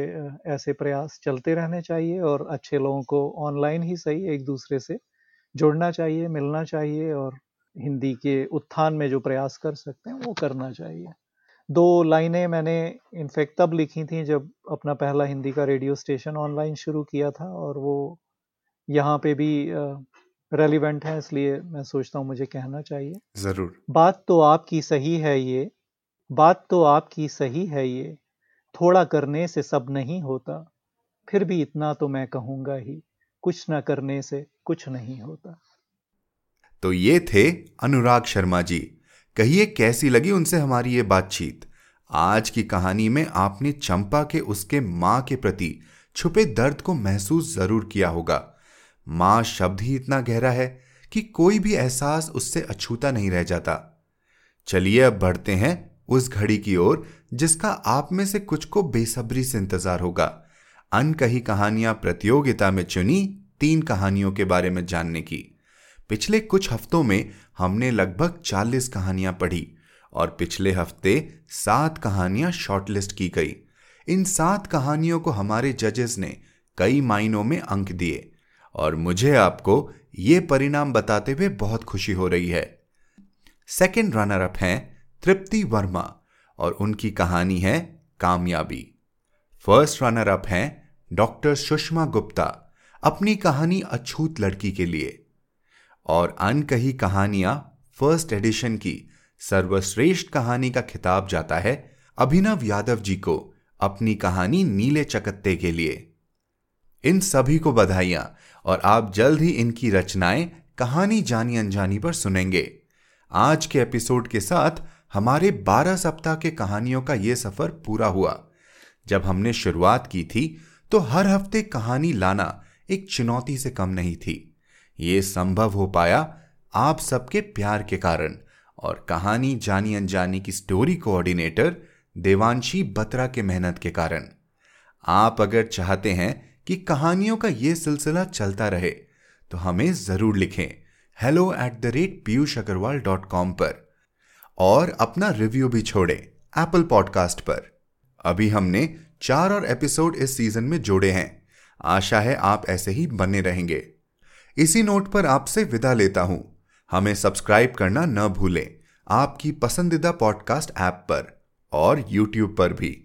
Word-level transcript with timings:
ऐसे 0.48 0.74
प्रयास 0.74 1.20
चलते 1.24 1.56
रहने 1.56 1.82
चाहिए 1.82 2.20
और 2.24 2.48
अच्छे 2.52 2.78
लोगों 2.80 3.04
को 3.04 3.30
ऑनलाइन 3.48 3.84
ही 3.84 3.96
सही 3.98 4.34
एक 4.34 4.46
दूसरे 4.46 4.80
से 4.80 4.98
जुड़ना 5.56 5.92
चाहिए, 5.92 6.28
मिलना 6.28 6.64
चाहिए 6.66 7.12
और 7.14 7.40
हिंदी 7.76 8.14
के 8.16 8.46
उत्थान 8.48 8.94
में 8.94 9.10
जो 9.10 9.20
प्रयास 9.20 9.58
कर 9.58 9.76
सकते 9.76 10.10
हैं 10.10 10.18
वो 10.20 10.34
करना 10.34 10.72
चाहिए। 10.72 11.08
दो 11.70 12.04
लाइनें 12.04 12.46
मैंने 12.48 12.78
इनफैक्ट 13.16 13.58
तब 13.60 13.74
लिखी 13.74 14.04
थी 14.06 14.24
जब 14.26 14.50
अपना 14.72 14.94
पहला 14.96 15.26
हिंदी 15.26 15.52
का 15.52 15.64
रेडियो 15.66 15.96
स्टेशन 15.96 16.38
ऑनलाइन 16.38 16.76
शुरू 16.76 17.04
किया 17.04 17.32
था 17.32 17.46
और 17.58 17.78
वो 17.80 17.96
यहाँ 18.88 19.18
पे 19.20 19.34
भी 19.34 19.50
रेलिवेंट 20.56 21.06
है 21.06 21.18
इसलिए 21.18 21.60
मैं 21.62 21.84
सोचता 21.84 22.20
हूँ 22.20 22.28
मुझे 22.28 22.46
कहना 22.46 22.82
चाहिए। 22.82 23.14
ज़रूर। 23.38 23.74
बात 23.90 24.24
तो 24.28 24.40
आपकी 24.42 24.82
सही 24.82 25.18
है 25.18 25.40
ये 25.40 25.70
बात 26.30 26.66
तो 26.70 26.82
आपकी 26.84 27.28
सही 27.30 27.66
है 27.66 27.88
ये 27.88 28.16
थोड़ा 28.76 29.04
करने 29.04 29.48
से 29.48 29.64
सब 29.64 29.90
नहीं 29.90 30.22
होता 30.22 30.58
फिर 31.28 31.44
भी 31.44 31.62
इतना 31.62 31.94
तो 31.94 32.08
मैं 32.08 32.26
कहूँगा 32.28 32.76
ही 32.76 33.02
कुछ 33.44 33.66
न 33.70 33.82
करने 33.82 34.22
से 34.22 34.46
कुछ 34.66 34.88
नहीं 34.90 35.20
होता। 35.20 35.60
तो 36.84 36.92
ये 36.94 37.20
थे 37.26 37.50
अनुराग 37.84 38.24
शर्मा 38.24 38.62
जी। 38.62 38.80
कहिए 39.38 39.66
कैसी 39.68 40.10
लगी 40.10 40.32
उनसे 40.32 40.58
हमारी 40.58 40.94
ये 40.94 41.04
बातचीत? 41.04 41.66
आज 42.10 42.50
की 42.50 42.64
कहानी 42.64 43.08
में 43.10 43.26
आपने 43.36 43.72
चंपा 43.72 44.24
के 44.24 44.40
उसके 44.40 44.80
माँ 44.80 45.22
के 45.22 45.36
प्रति 45.36 45.70
छुपे 46.16 46.46
दर्द 46.56 46.82
को 46.82 46.94
महसूस 46.94 47.54
ज़रूर 47.56 47.90
किया 47.92 48.10
होगा। 48.10 48.38
माँ 49.08 49.44
शब्द 49.44 49.82
ही 49.82 49.96
इतना 49.96 50.22
गहरा 50.22 50.52
है 50.52 50.82
कि 51.12 51.22
कोई 51.22 51.60
भी 51.60 51.74
एहसास 51.74 52.30
उससे 52.30 52.62
अछूता 52.62 53.12
नहीं 53.12 53.32
रह 53.32 53.44
जाता। 53.44 54.04
चलिए 54.68 55.02
अब 55.02 55.20
बढ़ते 55.20 55.52
हैं 55.52 56.02
उस 56.08 56.30
घड़ी 56.30 56.58
की 56.58 56.76
ओर, 56.76 57.08
जिसका 57.34 57.70
आप 57.70 58.10
में 58.12 58.26
से 58.26 58.40
कुछ 58.40 58.66
को 58.66 58.84
बेसब्री 58.84 59.44
से 59.44 59.58
इंतज़ार 59.58 60.00
होगा। 60.00 60.26
अन 60.92 61.08
अनकही 61.08 61.40
कहानियाँ 61.40 61.94
प्रतियोगिता 61.94 62.72
में 62.72 62.84
चुनी 62.84 63.40
तीन 63.60 63.82
कहानियों 63.82 64.32
के 64.32 64.46
बारे 64.46 64.70
में 64.70 64.86
जानने 64.86 65.22
की। 65.22 65.60
पिछले 66.10 66.40
कुछ 66.40 66.72
हफ्तों 66.72 67.04
में 67.04 67.32
हमने 67.58 67.92
लगभग 67.92 68.42
40 68.46 68.88
कहानियाँ 68.88 69.34
पढ़ी 69.34 69.78
और 70.14 70.36
पिछले 70.40 70.72
हफ़्ते 70.72 71.40
सात 71.50 71.98
कहानियाँ 71.98 72.52
शॉर्टलिस्ट 72.52 73.12
की 73.12 73.30
गई। 73.30 73.56
इन 74.08 74.24
सात 74.24 74.68
कहानियों 74.68 75.20
को 75.20 75.32
हमारे 75.32 75.74
जजेस 75.74 76.18
ने 76.18 76.38
कई 76.78 77.02
मायनों 77.02 77.44
में 77.44 77.60
अंक 77.60 77.92
दिए। 77.92 78.32
और 78.76 78.96
मुझे 78.96 79.36
आपको 79.36 79.92
ये 80.20 80.40
परिणाम 80.40 80.94
बताते 80.94 81.32
हुए 81.32 81.50
बहुत 81.50 81.84
खुशी 81.84 82.12
हो 82.12 82.28
रही 82.28 82.48
है। 82.48 82.84
सेकेंड 83.68 84.16
रनर 84.16 84.42
अप 84.42 84.54
हैं 84.58 85.04
तृप्ति 85.24 85.64
वर्मा 85.64 86.20
और 86.60 86.72
उनकी 86.72 87.12
कहानी 87.12 87.60
है 87.60 88.04
कामयाबी। 88.20 88.96
फ़र्स्ट 89.60 90.04
रनर 90.04 90.28
अप 90.28 90.48
हैं 90.48 90.98
डॉक्टर 91.14 91.56
सुषमा 91.56 92.06
गुप्ता, 92.06 92.74
अपनी 93.04 93.36
कहानी 93.36 93.82
अछूत 93.82 94.40
लड़की 94.40 94.72
के 94.72 94.86
लिए। 94.86 95.26
और 96.06 96.36
अनकही 96.40 96.94
कहानियाँ 96.94 97.80
फ़र्स्ट 97.94 98.34
एडिशन 98.34 98.78
की 98.78 99.10
सर्वश्रेष्ठ 99.40 100.30
कहानी 100.30 100.72
का 100.72 100.82
खिताब 100.82 101.28
जाता 101.28 101.60
है 101.60 101.98
अभिनव 102.18 102.60
यादव 102.64 103.00
जी 103.00 103.16
को 103.16 103.54
अपनी 103.80 104.16
कहानी 104.16 104.64
नीले 104.64 105.04
चकत्ते 105.04 105.56
के 105.56 105.72
लिए। 105.72 106.15
इन 107.06 107.20
सभी 107.20 107.58
को 107.60 107.72
बधाइयाँ, 107.74 108.36
और 108.66 108.82
आप 108.86 109.12
जल्द 109.14 109.42
ही 109.42 109.50
इनकी 109.50 109.90
रचनाएँ, 109.90 110.46
कहानी 110.78 111.22
जानी 111.22 111.58
अनजानी 111.58 112.00
पर 112.00 112.14
सुनेंगे। 112.14 112.72
आज 113.32 113.66
के 113.66 113.80
एपिसोड 113.80 114.28
के 114.28 114.40
साथ 114.40 114.82
हमारे 115.14 115.52
12 115.64 115.96
सप्ताह 115.96 116.36
के 116.36 116.52
कहानियों 116.52 117.02
का 117.02 117.14
यह 117.14 117.36
सफ़र 117.36 117.70
पूरा 117.86 118.08
हुआ। 118.08 118.40
जब 119.08 119.26
हमने 119.26 119.54
शुरुआत 119.54 120.08
की 120.08 120.24
थी 120.24 120.46
तो 120.92 121.00
हर 121.00 121.28
हफ़्ते 121.28 121.62
कहानी 121.62 122.12
लाना 122.14 122.64
एक 122.90 123.08
चुनौती 123.10 123.58
से 123.58 123.70
कम 123.70 123.90
नहीं 123.90 124.16
थी। 124.16 124.56
ये 125.00 125.22
संभव 125.22 125.72
हो 125.72 125.88
पाया 125.88 126.38
आप 126.74 127.00
सबके 127.00 127.42
प्यार 127.42 127.84
के 127.84 127.98
कारण, 127.98 128.36
और 128.78 129.06
कहानी 129.10 129.56
जानी 129.56 129.96
अनजानी 129.96 130.40
की 130.40 130.52
स्टोरी 130.52 130.96
कोऑर्डिनेटर 130.96 131.76
देवांशी 132.16 132.84
बत्रा 132.98 133.28
के 133.28 133.42
मेहनत 133.42 133.80
के 133.80 133.90
कारण। 133.92 134.28
आप 135.04 135.42
अगर 135.42 135.66
चाहते 135.68 136.12
हैं 136.12 136.55
कि 136.68 136.76
कहानियों 136.76 137.38
का 137.38 137.48
ये 137.48 137.76
सिलसिला 137.76 138.24
चलता 138.24 138.68
रहे 138.70 138.90
तो 139.52 139.58
हमें 139.58 139.94
ज़रूर 139.94 140.38
लिखें 140.38 140.68
hello 141.22 141.54
at 141.54 141.80
the 141.82 141.86
rate 141.86 142.22
Piyush 142.26 142.58
Agarwal 142.58 143.00
dot 143.00 143.26
com 143.26 143.52
पर 143.52 143.94
और 144.58 144.90
अपना 145.00 145.30
रिव्यू 145.30 145.70
भी 145.70 145.82
छोड़ें 145.82 146.16
एप्पल 146.16 146.84
पॉडकास्ट 146.84 147.42
पर। 147.42 147.72
अभी 148.26 148.50
हमने 148.50 148.96
चार 149.22 149.54
और 149.54 149.66
एपिसोड 149.66 150.16
इस 150.16 150.38
सीज़न 150.38 150.64
में 150.64 150.82
जोड़े 150.82 151.12
हैं। 151.12 151.48
आशा 151.86 152.20
है 152.20 152.36
आप 152.36 152.70
ऐसे 152.70 152.92
ही 152.92 153.08
बने 153.08 153.42
रहेंगे। 153.42 153.88
इसी 154.58 154.84
नोट 154.84 155.12
पर 155.12 155.26
आपसे 155.26 155.64
विदा 155.64 155.94
लेता 155.94 156.22
हूँ। 156.22 156.66
हमें 156.92 157.16
सब्सक्राइब 157.16 157.72
करना 157.72 158.06
न 158.06 158.28
भूलें 158.28 158.68
आपकी 159.08 159.52
पसंदीदा 159.52 160.12
पॉडकास्ट 160.12 160.72
ऐप 160.78 160.94
पर 160.94 161.48
और 161.74 162.06
यूट्यूब 162.10 162.56
पर 162.58 162.74
भी। 162.74 163.05